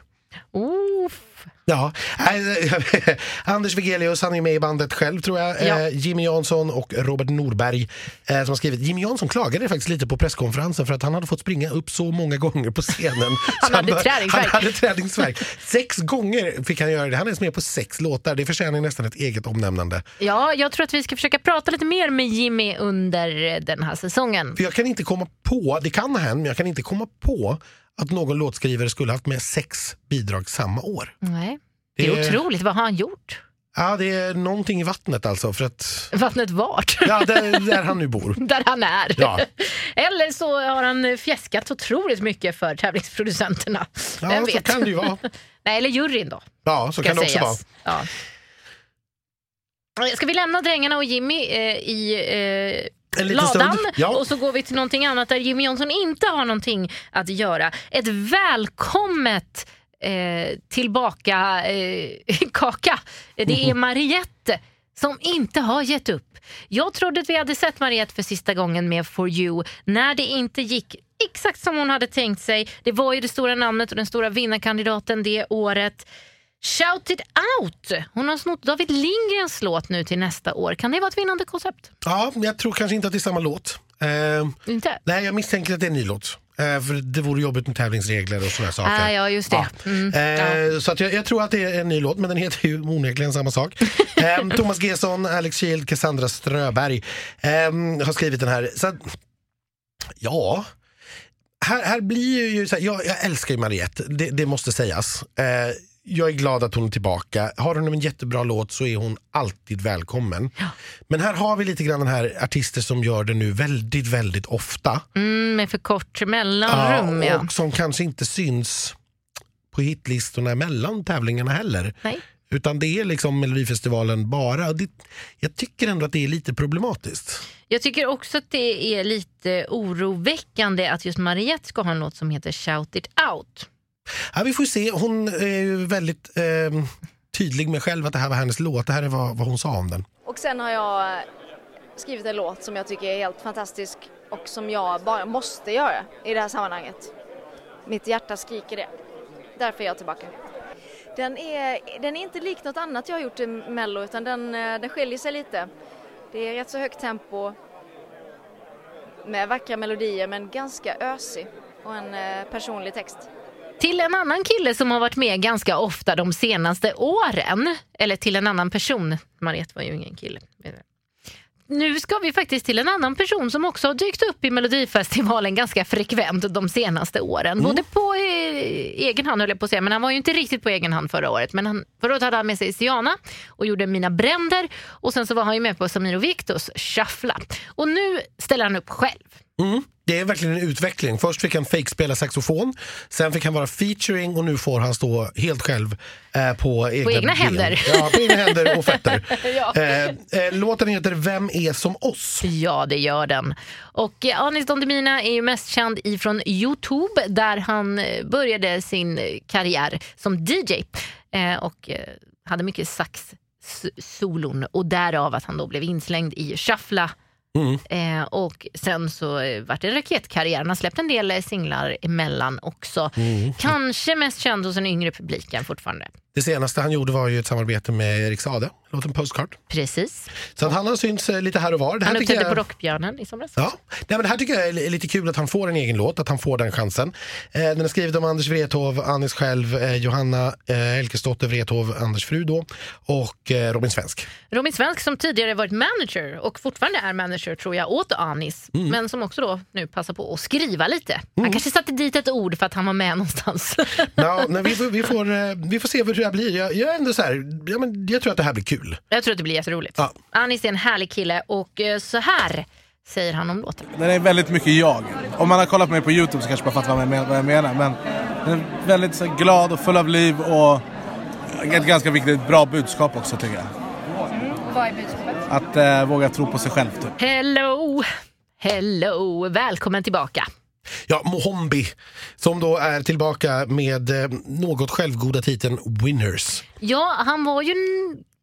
[1.08, 1.22] Oof.
[1.70, 3.16] Ja, eh,
[3.54, 5.56] Anders Wigelius, han är med i bandet själv tror jag.
[5.62, 5.80] Ja.
[5.80, 7.90] Eh, Jimmy Jansson och Robert Norberg
[8.26, 8.80] eh, som har skrivit.
[8.80, 12.12] Jimmy Jansson klagade faktiskt lite på presskonferensen för att han hade fått springa upp så
[12.12, 13.32] många gånger på scenen.
[13.62, 14.48] Han hade träningsvärk.
[14.52, 15.38] Han hade träningsvärk.
[15.60, 17.18] Sex gånger fick han göra det.
[17.18, 18.36] Han är med på sex låtar.
[18.36, 20.04] Det förtjänar nästan ett eget omnämnande.
[20.20, 23.96] Ja, jag tror att vi ska försöka prata lite mer med Jimmy under den här
[23.96, 24.56] säsongen.
[24.56, 27.08] För jag kan inte komma på, det kan ha hänt, men jag kan inte komma
[27.20, 27.58] på
[28.02, 31.16] att någon låtskrivare skulle haft med sex bidrag samma år.
[31.20, 31.60] Nej.
[31.98, 32.62] Det är Det- otroligt.
[32.62, 33.42] Vad har han gjort?
[33.76, 35.54] Ja, det är någonting i vattnet alltså.
[35.54, 36.98] För att, Vattnet vart?
[37.02, 38.36] ja, där, där han nu bor.
[38.48, 39.16] Där han är.
[39.18, 39.40] Ja.
[39.96, 43.88] Eller så har han fjäskat otroligt mycket för tävlingsproducenterna.
[44.22, 44.64] Ja, Vem så vet?
[44.64, 45.18] kan det ju vara.
[45.66, 46.42] Nej, eller juryn då.
[46.64, 47.54] Ja, så kan det också vara.
[47.54, 47.66] sägas.
[47.84, 48.06] Ja.
[50.16, 52.14] Ska vi lämna Drängarna och Jimmy eh, i
[52.82, 52.88] eh,
[53.20, 53.78] ladan.
[53.96, 54.08] Ja.
[54.08, 57.72] och så går vi till någonting annat där Jimmy Jonsson inte har någonting att göra.
[57.92, 59.70] Ett välkommet
[60.02, 62.12] eh, tillbaka eh,
[62.54, 63.00] kaka.
[63.36, 64.60] Det är Mariette
[65.00, 66.38] som inte har gett upp.
[66.68, 70.24] Jag trodde att vi hade sett Mariette för sista gången med For You när det
[70.24, 70.96] inte gick
[71.30, 72.68] exakt som hon hade tänkt sig.
[72.84, 76.08] Det var ju det stora namnet och den stora vinnarkandidaten det året.
[76.64, 77.22] Shout it
[77.62, 77.92] out!
[78.14, 80.76] Hon har snott David Lindgrens låt nu till nästa år.
[80.76, 81.92] Kan det vara ett vinnande koncept?
[82.06, 83.80] Ja, jag tror kanske inte att det är samma låt.
[84.02, 85.00] Eh, Inte?
[85.04, 86.38] nej, jag misstänker att det är en ny låt.
[86.60, 89.06] Eh, för det vore jobbigt med tävlingsregler och sådana saker.
[89.06, 89.68] Ah, ja, just det.
[89.86, 90.74] Mm.
[90.74, 92.68] Eh, Så att jag, jag tror att det är en ny låt, men den heter
[92.68, 93.82] ju onekligen samma sak.
[94.16, 97.04] eh, Thomas Gesson, Alex Kield, Cassandra Ströberg
[97.42, 97.50] eh,
[98.06, 98.70] har skrivit den här.
[98.76, 98.98] Så
[100.20, 100.66] ja,
[101.66, 105.24] här, här blir ju så här, jag, jag älskar ju Mariette, det, det måste sägas.
[106.10, 107.52] Jag är glad att hon är tillbaka.
[107.58, 110.52] Har hon en jättebra låt så är hon alltid välkommen.
[111.08, 114.46] Men här har vi lite grann den här artister som gör det nu väldigt, väldigt
[114.46, 115.02] ofta.
[115.16, 117.24] Mm, med för kort mellanrum.
[117.24, 118.96] Ja, och som kanske inte syns
[119.76, 121.94] på hitlistorna mellan tävlingarna heller.
[122.02, 122.20] Nej.
[122.50, 124.74] Utan det är liksom Melodifestivalen bara.
[124.74, 124.90] Det,
[125.40, 127.42] jag tycker ändå att det är lite problematiskt.
[127.68, 132.16] Jag tycker också att det är lite oroväckande att just Mariette ska ha en låt
[132.16, 133.70] som heter Shout it out.
[134.36, 134.92] Ja, vi får se.
[134.92, 136.84] Hon är ju väldigt eh,
[137.38, 138.88] tydlig med själv att det här var hennes låt.
[138.88, 140.06] Det här är vad, vad hon sa om den.
[140.26, 141.20] Och sen har jag eh,
[141.96, 143.98] skrivit en låt som jag tycker är helt fantastisk
[144.30, 147.14] och som jag bara måste göra i det här sammanhanget.
[147.88, 148.88] Mitt hjärta skriker det.
[149.60, 150.28] Därför är jag tillbaka.
[151.16, 154.56] Den är, den är inte lik något annat jag har gjort i Mello utan den,
[154.56, 155.68] eh, den skiljer sig lite.
[156.32, 157.54] Det är rätt så högt tempo
[159.26, 161.48] med vackra melodier men ganska ösig
[161.84, 163.18] och en eh, personlig text.
[163.80, 167.78] Till en annan kille som har varit med ganska ofta de senaste åren.
[168.00, 169.18] Eller till en annan person.
[169.42, 170.40] Mariette var ju ingen kille.
[171.70, 175.56] Nu ska vi faktiskt till en annan person som också har dykt upp i Melodifestivalen
[175.56, 177.64] ganska frekvent de senaste åren.
[177.64, 180.34] Både på eh, egen hand höll jag på att säga, men han var ju inte
[180.34, 181.54] riktigt på egen hand förra året.
[181.54, 183.18] Men han, förra året hade han med sig Siana
[183.48, 186.70] och gjorde Mina bränder och sen så var han ju med på Samir och Viktos
[186.76, 187.40] Shuffla.
[187.68, 189.28] Och nu ställer han upp själv.
[189.62, 189.84] Mm.
[190.06, 191.18] Det är verkligen en utveckling.
[191.18, 192.74] Först fick han fake spela saxofon,
[193.10, 195.98] sen fick han vara featuring och nu får han stå helt själv
[196.36, 197.38] eh, på egna, egna ben.
[197.38, 197.82] händer.
[197.94, 199.26] Ja, på egna händer och fötter.
[199.56, 199.74] Ja.
[199.76, 202.42] eh, eh, låten heter Vem är som oss?
[202.44, 203.56] Ja, det gör den.
[203.78, 208.82] Och eh, Anis Don Demina är ju mest känd ifrån Youtube där han eh, började
[208.82, 210.84] sin eh, karriär som DJ
[211.62, 211.90] och
[212.50, 217.12] hade mycket sax-solon och därav att han då blev inslängd i Shuffla
[217.90, 219.34] Eh, och sen så
[219.68, 220.58] vart det en raketkarriär.
[220.58, 223.10] Han har släppt en del singlar emellan också.
[223.16, 223.54] Mm.
[223.54, 226.08] Kanske mest känd hos den yngre publiken fortfarande.
[226.38, 229.56] Det senaste han gjorde var ju ett samarbete med Erik Sade, låten Postcard.
[229.70, 230.30] Precis.
[230.56, 232.00] Så att han har synts eh, lite här och var.
[232.00, 233.52] Det här Han uppträdde jag- på Rockbjörnen i somras.
[233.56, 233.74] Ja.
[233.90, 236.20] Nej, men det här tycker jag är lite kul att han får en egen låt,
[236.20, 237.14] att han får den chansen.
[237.52, 242.26] Eh, den är skriven av Anders Wrethov, Anis själv, eh, Johanna eh, Elkesdotter Wrethov, Anders
[242.26, 242.66] fru då,
[243.06, 244.28] och eh, Robin Svensk.
[244.52, 248.70] Robin Svensk som tidigare varit manager och fortfarande är manager tror jag åt Anis.
[248.74, 248.90] Mm.
[248.90, 251.22] Men som också då nu passar på att skriva lite.
[251.36, 253.76] Han kanske satte dit ett ord för att han var med någonstans.
[254.16, 256.58] Ja, nej, vi, får, vi, får, vi får se hur här blir.
[256.58, 258.98] Jag, jag är ändå så här, ja, men jag tror att det här blir kul.
[259.10, 259.98] jag tror att det blir jätteroligt.
[259.98, 260.12] Ja.
[260.32, 262.66] Anis är en härlig kille och eh, så här
[263.08, 263.88] säger han om låten.
[263.98, 265.04] Den är väldigt mycket jag.
[265.38, 267.38] Om man har kollat på mig på Youtube så kanske man fattar vad jag vad
[267.38, 267.74] jag menar.
[267.74, 267.94] Men
[268.46, 270.82] den är väldigt så, här, glad och full av liv och
[271.74, 273.64] ett ganska viktigt, bra budskap också tycker jag.
[274.74, 275.36] Vad är budskapet?
[275.50, 277.22] Att eh, våga tro på sig själv typ.
[277.22, 278.04] Hello!
[278.60, 279.50] Hello!
[279.50, 280.48] Välkommen tillbaka.
[281.08, 281.88] Ja, Mohombi,
[282.36, 286.64] som då är tillbaka med eh, något självgoda titeln Winners.
[286.80, 287.74] Ja, han var ju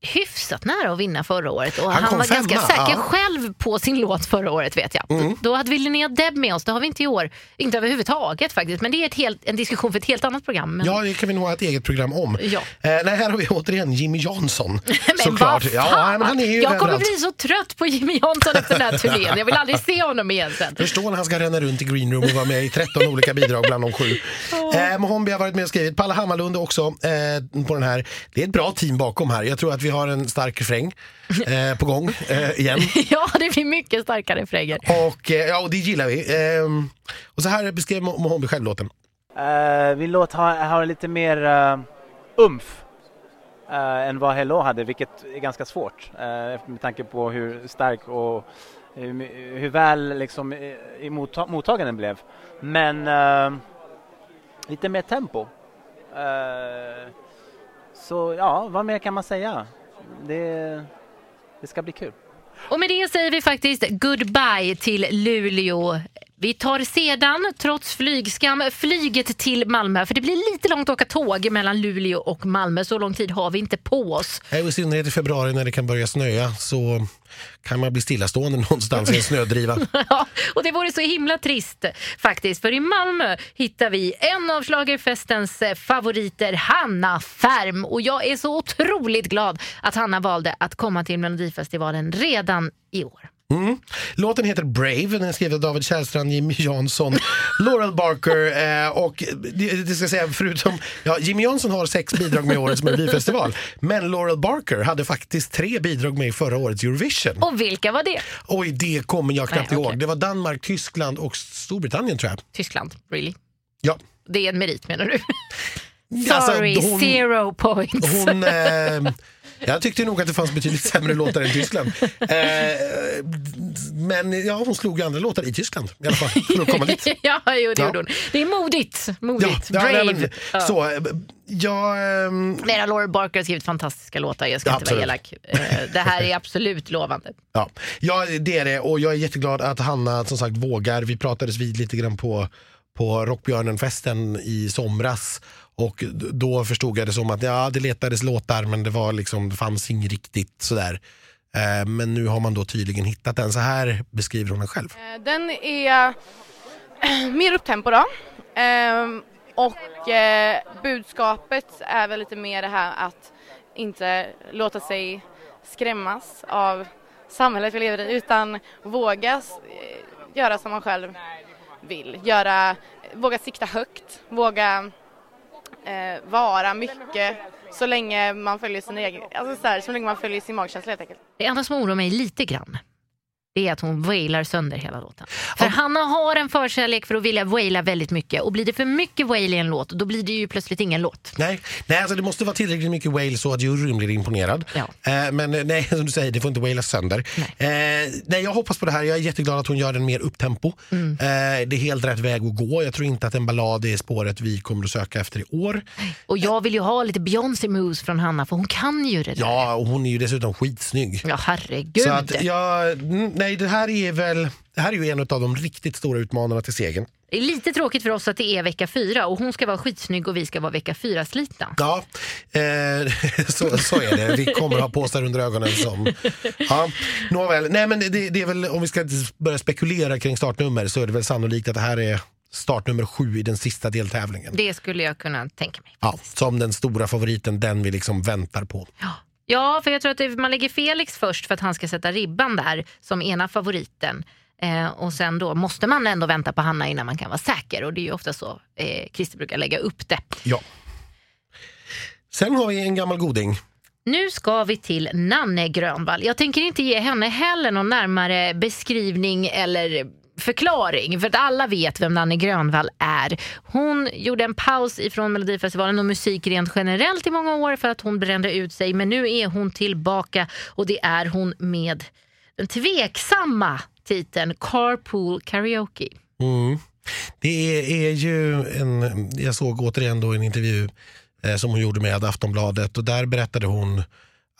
[0.05, 2.97] hyfsat nära att vinna förra året och Han han, var ganska femma, säker ja.
[2.97, 5.21] själv på sin låt förra året vet jag.
[5.21, 5.37] Mm.
[5.41, 7.31] Då hade vi Linnea Deb med oss, det har vi inte i år.
[7.57, 10.77] Inte överhuvudtaget faktiskt, men det är ett helt, en diskussion för ett helt annat program.
[10.77, 10.87] Men...
[10.87, 12.39] Ja, det kan vi nog ha ett eget program om.
[12.43, 12.61] Ja.
[12.83, 14.81] Eh, nej, här har vi återigen Jimmy Jansson.
[14.87, 15.65] Men såklart.
[15.65, 16.19] vad Ja, fan!
[16.19, 18.99] men han är ju jag kommer bli så trött på Jimmy Jansson efter den här
[18.99, 19.39] turnén.
[19.39, 20.77] Jag vill aldrig se honom igen sen.
[20.77, 23.65] Förstår när han ska ränna runt i greenroom och vara med i 13 olika bidrag
[23.67, 24.05] bland de sju.
[24.75, 25.97] Eh, Mohombi har varit med och skrivit.
[25.97, 28.09] Palle Hammarlund också eh, på den här.
[28.35, 29.43] Det är ett bra team bakom här.
[29.43, 30.93] Jag tror att vi har en stark refräng
[31.47, 32.79] eh, på gång eh, igen.
[33.11, 34.79] Ja, det blir mycket starkare refränger.
[35.07, 36.19] Och, eh, ja, och det gillar vi.
[36.35, 36.65] Eh,
[37.35, 38.91] och så här beskrev Mo- Mohombi själv låten.
[39.39, 41.81] Uh, min låt har, har lite mer uh,
[42.37, 42.85] umf
[43.71, 46.21] uh, än vad Hello hade, vilket är ganska svårt uh,
[46.71, 48.45] med tanke på hur stark och
[48.95, 49.13] hur,
[49.59, 52.19] hur väl liksom, i, i motta- mottaganden blev.
[52.61, 53.59] Men uh,
[54.69, 55.41] lite mer tempo.
[55.41, 57.09] Uh,
[57.95, 59.67] så ja, vad mer kan man säga?
[60.27, 60.83] Det,
[61.61, 62.13] det ska bli kul.
[62.69, 66.01] Och med det säger vi faktiskt goodbye till Luleå.
[66.37, 70.07] Vi tar sedan, trots flygskam, flyget till Malmö.
[70.07, 72.85] För det blir lite långt att åka tåg mellan Luleå och Malmö.
[72.85, 74.41] Så lång tid har vi inte på oss.
[74.69, 77.07] I synnerhet i februari när det kan börja snöa så
[77.63, 79.79] kan man bli stillastående någonstans i en snödriva.
[80.11, 81.85] Ja, och det vore så himla trist
[82.19, 82.61] faktiskt.
[82.61, 87.85] För i Malmö hittar vi en av schlagerfestens eh, favoriter, Hanna Färm.
[87.85, 93.05] Och jag är så otroligt glad att Hanna valde att komma till Melodifestivalen redan i
[93.05, 93.34] år.
[93.55, 93.79] Mm.
[94.15, 97.17] Låten heter Brave, den är skriven av David Kärrstrand, Jimmy Jansson,
[97.61, 98.47] Laurel Barker
[98.85, 99.25] eh, och
[99.55, 103.55] det, det ska säga förutom, ja, Jimmy Jansson har sex bidrag med i årets Melodifestival
[103.81, 107.43] men Laurel Barker hade faktiskt tre bidrag med i förra årets Eurovision.
[107.43, 108.21] Och vilka var det?
[108.49, 109.87] Oj, det kommer jag knappt Nej, ihåg.
[109.87, 109.99] okej.
[109.99, 112.41] Det var Danmark, Tyskland och Storbritannien tror jag.
[112.53, 113.35] Tyskland, really?
[113.81, 113.99] Ja.
[114.29, 115.19] Det är en merit menar du?
[116.35, 118.09] Alltså, Sorry, hon- zero points.
[118.13, 118.51] Hon, eh,
[119.67, 121.93] jag tyckte nog att det fanns betydligt sämre låtar än Tyskland.
[122.21, 122.29] Eh,
[123.93, 126.29] men ja, hon slog ju andra låtar i Tyskland i alla fall.
[126.57, 127.07] För att komma dit.
[127.23, 127.87] ja, jo, det Ja.
[127.87, 128.07] gjorde hon.
[128.33, 129.09] Det är modigt.
[129.21, 129.71] modigt.
[129.71, 130.05] Ja, Brave.
[130.05, 130.61] nej, men, Ja.
[130.61, 130.99] Så, eh,
[131.47, 131.97] jag...
[132.27, 135.33] ehm, Mera Laura Barker har skrivit fantastiska låtar, jag ska Ja, inte vara elak.
[135.43, 135.71] absolut.
[135.73, 137.31] Eh, Det här är absolut lovande.
[137.53, 141.03] Ja, ja, det är det och jag är jätteglad att Hanna som sagt vågar.
[141.03, 142.49] Vi pratades vid lite grann på,
[142.99, 145.41] på Rockbjörnen-festen i somras
[145.77, 149.49] och då förstod jag det som att ja, det letades låtar men det var liksom,
[149.49, 151.01] det fanns inget riktigt sådär.
[151.57, 153.53] Eh, men nu har man då tydligen hittat den.
[153.53, 154.89] Så här beskriver hon den själv.
[154.97, 156.15] Eh, den är
[157.39, 158.05] mer upptempo då.
[158.61, 159.09] Eh,
[159.55, 163.33] och eh, budskapet är väl lite mer det här att
[163.75, 165.21] inte låta sig
[165.63, 166.87] skrämmas av
[167.29, 171.15] samhället vi lever i utan våga eh, göra som man själv
[171.81, 172.21] vill.
[172.25, 172.77] Göra,
[173.15, 174.91] våga sikta högt, våga
[175.87, 177.37] eh, vara mycket
[177.73, 180.91] så länge man följer sin egen, alltså så, här, så länge man följer sin magkänsla
[180.91, 181.21] helt enkelt.
[181.37, 182.79] Det enda som oroar mig lite grann
[183.55, 185.27] det är att hon wailar sönder hela låten.
[185.57, 188.85] För Hanna har en förkärlek för att vilja waila väldigt mycket och blir det för
[188.85, 191.33] mycket wail i en låt då blir det ju plötsligt ingen låt.
[191.39, 194.65] Nej, nej alltså det måste vara tillräckligt mycket wail så att juryn blir imponerad.
[194.75, 197.25] Eh, men eh, nej, som du säger, det får inte wailas sönder.
[197.59, 198.05] Nej.
[198.05, 199.03] Eh, nej, jag hoppas på det här.
[199.03, 200.73] Jag är jätteglad att hon gör den mer upptempo.
[200.91, 201.13] Mm.
[201.13, 202.83] Eh, det är helt rätt väg att gå.
[202.83, 205.83] Jag tror inte att en ballad är spåret vi kommer att söka efter i år.
[206.27, 209.35] Och jag vill ju ha lite Beyoncé moves från Hanna för hon kan ju det
[209.35, 209.41] där.
[209.41, 211.21] Ja, och hon är ju dessutom skitsnygg.
[211.25, 212.05] Ja, herregud.
[212.05, 215.27] Så att, ja, mm, nej, det här är väl det här är ju en av
[215.27, 217.07] de riktigt stora utmanarna till segern.
[217.31, 219.79] Det är lite tråkigt för oss att det är vecka fyra och hon ska vara
[219.79, 221.75] skitsnygg och vi ska vara vecka fyra slitna.
[221.79, 222.05] Ja,
[222.53, 223.13] eh,
[223.49, 224.37] så, så är det.
[224.37, 226.13] Vi kommer ha påsar under ögonen som...
[226.59, 226.89] Ja,
[227.31, 227.71] nåväl.
[227.71, 229.05] Nej, men det, det är väl, om vi ska
[229.39, 232.21] börja spekulera kring startnummer så är det väl sannolikt att det här är
[232.53, 234.53] startnummer sju i den sista deltävlingen.
[234.57, 235.97] Det skulle jag kunna tänka mig.
[236.01, 238.89] Ja, som den stora favoriten, den vi liksom väntar på.
[239.01, 239.13] Ja,
[239.83, 242.85] för jag tror att man lägger Felix först för att han ska sätta ribban där
[243.01, 244.25] som ena favoriten.
[244.63, 247.85] Eh, och sen då måste man ändå vänta på Hanna innan man kan vara säker.
[247.85, 250.19] Och det är ju ofta så eh, Christer brukar lägga upp det.
[250.43, 250.61] Ja.
[252.35, 253.57] Sen har vi en gammal goding.
[254.05, 256.25] Nu ska vi till Nanne Grönvall.
[256.25, 260.07] Jag tänker inte ge henne heller någon närmare beskrivning eller
[260.37, 263.41] förklaring för att alla vet vem Nanne Grönvall är.
[263.65, 268.01] Hon gjorde en paus ifrån Melodifestivalen och musik rent generellt i många år för att
[268.01, 272.05] hon brände ut sig men nu är hon tillbaka och det är hon med
[272.57, 276.09] den tveksamma titeln Carpool Karaoke.
[276.41, 276.79] Mm.
[277.39, 280.89] Det är, är ju en, jag såg återigen då en intervju
[281.43, 284.03] eh, som hon gjorde med Aftonbladet och där berättade hon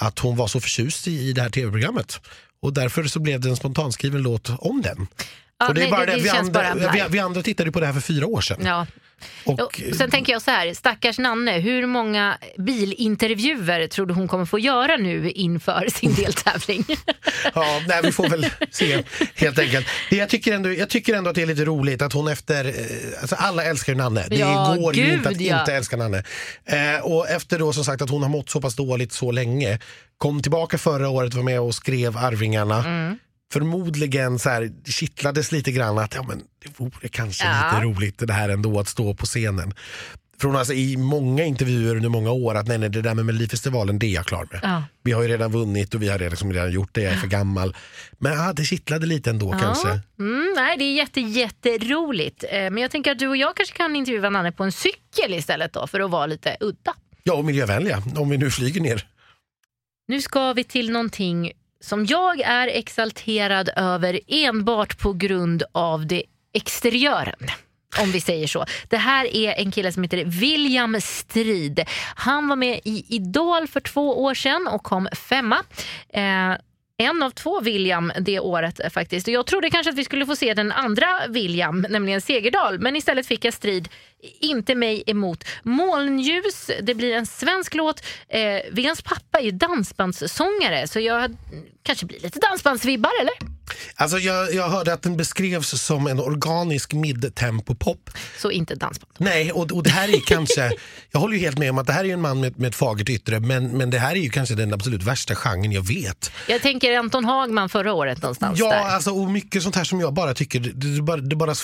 [0.01, 2.21] att hon var så förtjust i, i det här tv-programmet.
[2.61, 5.07] Och därför så blev det en spontanskriven låt om den.
[5.65, 7.43] Ja, och det är nej, bara det- det, det vi, andra, bara vi, vi andra
[7.43, 8.59] tittade på det här för fyra år sedan.
[8.65, 8.87] Ja.
[9.45, 14.29] Och, Och sen tänker jag så här, stackars Nanne, hur många bilintervjuer tror du hon
[14.29, 16.85] kommer få göra nu inför sin deltävling?
[17.55, 19.03] Ja, nej, vi får väl se
[19.35, 19.87] helt enkelt.
[20.11, 22.65] Det jag, tycker ändå, jag tycker ändå att det är lite roligt att hon efter,
[22.65, 22.73] eh,
[23.21, 24.25] alltså alla älskar ju Nanne.
[24.31, 25.61] Det Ja, går ju inte att ja.
[25.61, 26.25] inte älska Nanne.
[26.65, 29.79] Eh, och efter då som sagt att hon har mått så pass dåligt så länge,
[30.19, 32.79] kom tillbaka förra året, var med och skrev Arvingarna.
[32.85, 33.19] Mm.
[33.55, 37.71] Förmodligen så här, kittlades lite grann att ja, men det vore kanske Ja.
[37.71, 39.75] lite roligt det här ändå att stå på scenen.
[40.43, 43.99] Har alltså i många intervjuer under många år att nej, nej, det där med Melodifestivalen
[43.99, 44.61] det är jag klar med.
[44.63, 44.83] Ja.
[45.03, 47.17] Vi har ju redan vunnit och vi har redan, liksom redan gjort det, jag är
[47.17, 47.77] för gammal.
[48.13, 49.89] Men ja, det kittlade lite ändå kanske.
[50.19, 52.45] Mm, nej, det är jätte, jätteroligt.
[52.51, 55.35] Eh, Men jag tänker att du och jag kanske kan intervjua Nanne på en cykel
[55.35, 56.95] istället då för att vara lite udda.
[57.23, 59.07] Ja, och miljövänliga om vi nu flyger ner.
[60.09, 61.53] Nu ska vi till någonting
[61.85, 66.23] som jag är exalterad över enbart på grund av det
[66.55, 67.49] exteriören.
[68.01, 68.65] Om vi säger så.
[68.89, 71.85] Det här är en kille som heter William Strid.
[72.17, 75.57] Han var med i Idol för två år sedan och kom femma.
[76.09, 76.53] Eh,
[76.97, 79.29] en av två William det året eh, faktiskt.
[79.29, 82.79] Och jag trodde kanske att vi skulle få se den andra William, nämligen Segerdal.
[82.79, 83.89] Men istället fick jag strid,
[84.41, 85.45] inte mig emot.
[85.63, 88.05] Molnljus, det blir en svensk låt.
[88.29, 91.37] Eh, Williams pappa är ju dansbandssångare så jag
[91.83, 93.54] kanske blir lite dansbandsvibbar eller?
[93.95, 98.11] Alltså jag, jag hörde att den beskrevs som en organisk midtempo-pop.
[98.39, 99.13] Så inte dansband.
[99.19, 100.71] Nej, och, och det här är kanske,
[101.11, 102.75] jag håller ju helt med om att det här är en man med, med ett
[102.75, 106.31] fagert yttre, men, men det här är ju kanske den absolut värsta genren jag vet.
[106.49, 108.79] Jag tänker Anton Hagman förra året någonstans Ja, där.
[108.79, 111.55] alltså, och mycket sånt här som jag bara tycker, det, det bara, det bara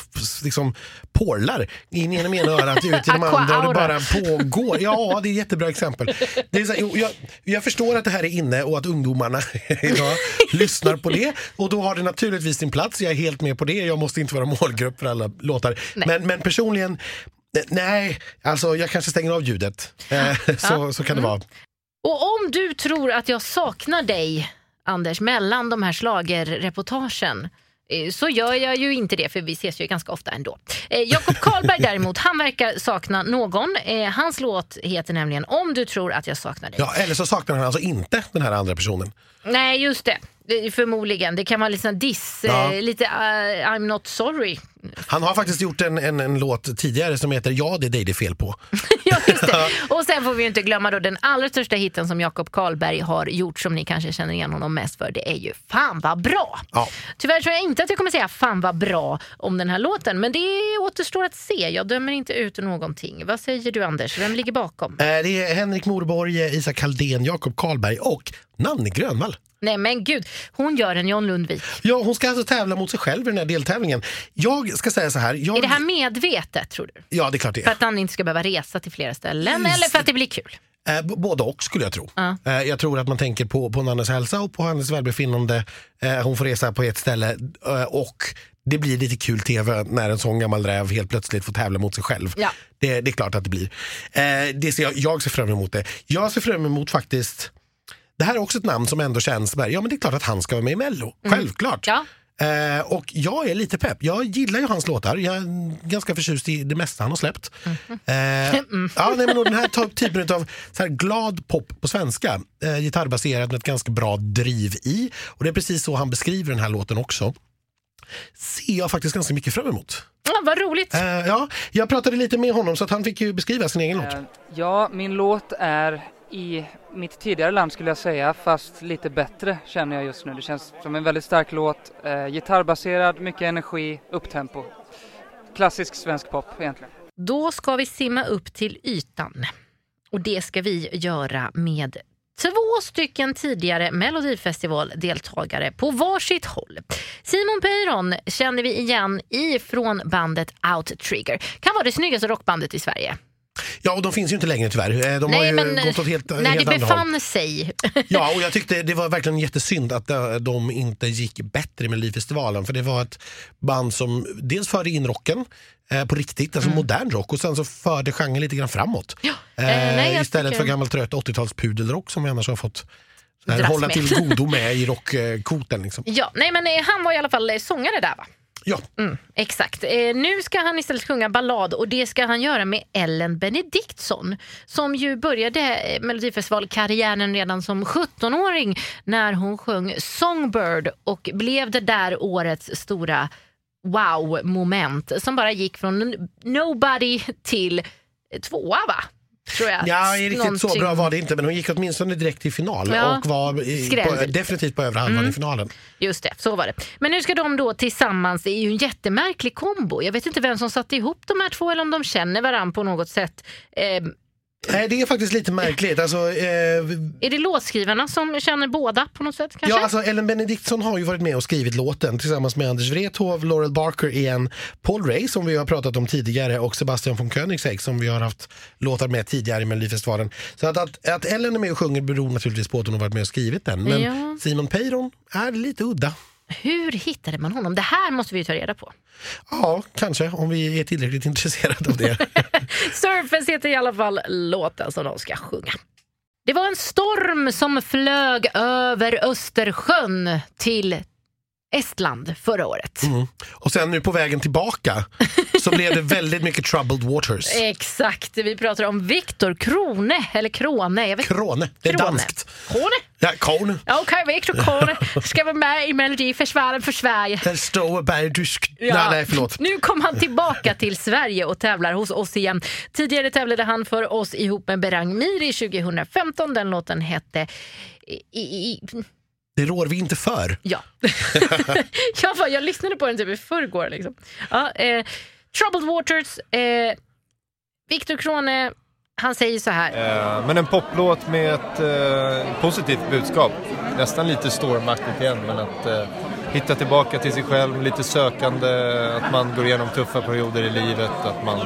[0.42, 0.74] liksom
[1.12, 4.78] porlar in genom ena örat ut de andra och det bara pågår.
[4.80, 6.14] Ja, det är ett jättebra exempel.
[6.50, 7.10] Det är så, jag,
[7.44, 9.40] jag förstår att det här är inne och att ungdomarna
[9.82, 10.14] idag
[10.52, 13.00] lyssnar på det och då har det naturligtvis sin plats.
[13.00, 13.72] Jag är helt med på det.
[13.72, 15.78] Jag måste inte vara målgrupp för alla låtar.
[15.94, 16.98] Men, men personligen,
[17.68, 19.92] nej, alltså jag kanske stänger av ljudet.
[20.08, 21.40] Eh, så, så kan det vara.
[22.08, 24.52] Och om du tror att jag saknar dig,
[24.84, 27.48] Anders, mellan de här slagerreportagen
[27.92, 30.58] eh, så gör jag ju inte det, för vi ses ju ganska ofta ändå.
[30.90, 33.76] Eh, Jakob Karlberg däremot, han verkar sakna någon.
[33.84, 36.80] Eh, hans låt heter nämligen Om du tror att jag saknar dig.
[36.80, 39.12] Ja, eller så saknar han alltså inte den här andra personen.
[39.44, 40.18] Nej, just det.
[40.48, 41.36] Det Förmodligen.
[41.36, 42.72] Det kan vara lite sån diss, Ja.
[42.74, 43.08] eh, lite eh,
[43.68, 44.58] I'm not sorry.
[45.06, 48.04] Han har faktiskt gjort en, en, en låt tidigare som heter Ja, det är dig
[48.04, 48.46] det är fel på.
[49.88, 53.00] Och sen får vi ju inte glömma då den allra största hitten som Jakob Karlberg
[53.00, 55.10] har gjort som ni kanske känner igen honom mest för.
[55.12, 56.60] Det är ju Fan vad bra!
[56.72, 56.88] Ja.
[57.18, 60.20] Tyvärr tror jag inte att jag kommer säga Fan vad bra om den här låten,
[60.20, 61.68] men det återstår att se.
[61.70, 63.26] Jag dömer inte ut någonting.
[63.26, 64.18] Vad säger du Anders?
[64.18, 64.92] Vem ligger bakom?
[64.92, 69.36] Eh, Det är Henrik Morborg, Isak Kaldén, Jakob Karlberg och Nanne Grönvall.
[69.62, 71.62] Nej men gud, hon gör en John Lundvik.
[71.82, 74.02] Ja, hon ska alltså tävla mot sig själv i den här deltävlingen.
[74.34, 75.34] Jag ska säga så här.
[75.34, 75.56] Jag...
[75.58, 77.16] Är det här medvetet tror du?
[77.16, 77.74] Ja, det är klart det För är.
[77.74, 80.26] att han inte ska behöva resa till flera ställen Just eller för att det blir
[80.26, 80.56] kul?
[80.88, 82.10] Eh, både och skulle jag tro.
[82.14, 82.36] Ja.
[82.44, 85.64] Eh, jag tror att man tänker på, på Nannes hälsa och på hennes välbefinnande.
[86.02, 87.36] Eh, hon får resa på ett ställe
[87.66, 88.16] eh, och
[88.64, 91.94] det blir lite kul tv när en sån gammal räv helt plötsligt får tävla mot
[91.94, 92.34] sig själv.
[92.36, 92.52] Ja.
[92.80, 93.70] Det, det är klart att det blir.
[94.12, 94.22] Eh,
[94.54, 95.84] det ser jag, jag ser fram emot det.
[96.06, 97.52] Jag ser fram emot faktiskt
[98.20, 100.14] det här är också ett namn som ändå känns, bara, ja men det är klart
[100.14, 101.12] att han ska vara med i Mello.
[101.28, 101.86] Självklart.
[101.86, 102.04] Ja.
[102.40, 103.96] Eh, och jag är lite pepp.
[104.02, 105.16] Jag gillar ju hans låtar.
[105.16, 105.42] Jag är
[105.88, 107.50] ganska förtjust i det mesta han har släppt.
[107.64, 108.14] Eh,
[108.96, 112.78] ja, nej, men den här ty- typen av så här glad pop på svenska, eh,
[112.78, 115.10] gitarrbaserad med ett ganska bra driv i.
[115.26, 117.34] Och det är precis så han beskriver den här låten också.
[118.36, 120.02] Ser jag faktiskt ganska mycket fram emot.
[120.26, 120.94] Ja, vad roligt.
[120.94, 123.96] Eh, ja, jag pratade lite med honom så att han fick ju beskriva sin egen
[123.98, 124.14] låt.
[124.14, 124.20] Eh,
[124.54, 126.64] Ja, min låt är i
[126.94, 130.34] mitt tidigare land skulle jag säga, fast lite bättre känner jag just nu.
[130.34, 134.64] Det känns som en väldigt stark låt, eh, gitarrbaserad, mycket energi, upptempo.
[135.56, 136.90] Klassisk svensk pop egentligen.
[137.16, 139.44] Då ska vi simma upp till ytan.
[140.10, 141.96] Och det ska vi göra med
[142.42, 146.78] två stycken tidigare Melodifestival-deltagare på varsitt håll.
[147.22, 151.38] Simon Peyron känner vi igen ifrån bandet Outrigger.
[151.60, 153.18] Kan vara det snyggaste rockbandet i Sverige.
[153.82, 154.90] Ja, och de finns ju inte längre tyvärr.
[154.90, 156.96] Eh, De har Nej, ju men gått åt helt, när helt det andra håll.
[156.96, 157.72] befann sig.
[158.08, 161.90] Ja, och jag tyckte det var verkligen jättesynd att eh, de inte gick bättre med
[161.90, 162.64] Melodifestivalen.
[162.66, 163.18] För det var ett
[163.58, 165.44] band som dels förde in rocken
[165.90, 169.16] eh, på riktigt, alltså modern rock och sen så förde genren lite grann framåt.
[169.22, 169.34] Mm.
[169.56, 169.62] Ja.
[169.64, 172.86] Eh, Eh, nej, istället tycker- för gammal trött 80-tals pudelrock som vi annars har fått
[173.48, 173.94] här, hålla med.
[173.94, 175.82] till godo med i rockkoten.
[175.82, 176.04] Liksom.
[176.06, 178.26] Ja, nej men eh, han var i alla fall eh, sångare där va?
[178.64, 178.78] Ja.
[178.98, 179.84] Mm, exakt.
[179.84, 184.36] Eh, nu ska han istället sjunga ballad och det ska han göra med Ellen Benediktsson
[184.66, 191.80] som ju började eh, Melodifestivalkarriären redan som 17-åring när hon sjöng Songbird och blev det
[191.80, 193.28] där årets stora
[193.86, 197.82] wow-moment som bara gick från nobody till
[198.42, 199.04] tvåa va?
[199.56, 199.80] Tror jag.
[199.88, 202.90] Ja, riktigt så Någonting- bra var det inte men hon gick åtminstone direkt till final
[202.94, 205.30] Ja, och var i, på, definitivt på övre halvan Mm.
[205.30, 205.68] i finalen.
[205.98, 206.72] Just det, så var det.
[206.98, 210.02] Men nu ska de då tillsammans, det är ju en jättemärklig kombo.
[210.02, 212.72] Jag vet inte vem som satte ihop de här två eller om de känner varandra
[212.72, 213.44] på något sätt.
[213.76, 214.02] Eh,
[214.68, 215.98] Nej, det är faktiskt lite märkligt.
[215.98, 216.46] Alltså, eh,
[217.20, 219.78] är det låtskrivarna som känner båda på något sätt kanske?
[219.78, 223.44] Ja, alltså Ellen Benediktsson har ju varit med och skrivit låten tillsammans med Anders Wrethov,
[223.44, 224.50] Laurel Barker igen,
[224.82, 228.20] Paul Ray som vi har pratat om tidigare och Sebastian von Koenigsegg som vi har
[228.20, 228.48] haft
[228.78, 230.30] låtar med tidigare i Melodifestivalen.
[230.56, 233.00] Så att, att, att Ellen är med och sjunger beror naturligtvis på att hon har
[233.00, 233.82] varit med och skrivit den.
[233.82, 234.36] Men Ja.
[234.40, 236.14] Simon Peyron är lite udda.
[236.62, 237.74] Hur hittade man honom?
[237.74, 238.92] Det här måste vi ju ta reda på.
[239.50, 242.16] Ja, kanske om vi är tillräckligt intresserade av det.
[242.92, 245.72] Surface heter i alla fall låten som de ska sjunga.
[246.46, 250.96] Det var en storm som flög över Östersjön till
[251.72, 253.02] Estland förra året.
[253.02, 253.26] Mm.
[253.52, 255.04] Och sen nu på vägen tillbaka
[255.60, 257.46] så blev det väldigt mycket troubled waters.
[257.54, 261.08] Exakt, vi pratar om Viktor Krone, eller Krone.
[261.08, 261.26] Jag vet.
[261.26, 262.10] Krone, det är Krone.
[262.10, 262.48] danskt.
[262.68, 263.09] Krone?
[263.22, 263.32] Ja.
[263.86, 267.40] Ja, Okej, Viktor Krone ska vara med i Melodifestivalen för Sverige.
[267.44, 268.72] Den stora bergdysk...
[268.78, 268.94] Ja.
[268.94, 269.58] Nej, nej, förlåt.
[269.58, 272.60] Nu kom han tillbaka till Sverige och tävlar hos oss igen.
[272.92, 276.54] Tidigare tävlade han för oss ihop med Berang Miri 2015.
[276.54, 277.46] Den låten hette...
[278.32, 278.80] I, i,
[279.56, 280.56] Det rår vi inte för.
[280.62, 280.82] Ja.
[282.22, 283.90] jag, bara, jag lyssnade på den typ i förrgår.
[283.90, 284.14] Liksom.
[284.50, 285.04] Ja, eh,
[285.58, 286.94] Troubled Waters, eh,
[287.88, 288.72] Viktor Krone,
[289.20, 289.92] han säger så här.
[290.38, 293.52] Eh, Men en poplåt med ett eh, positivt budskap.
[293.96, 296.02] Nästan lite stormaktigt igen, men att eh,
[296.52, 298.68] hitta tillbaka till sig själv, lite sökande,
[299.16, 301.58] att man går igenom tuffa perioder i livet, att man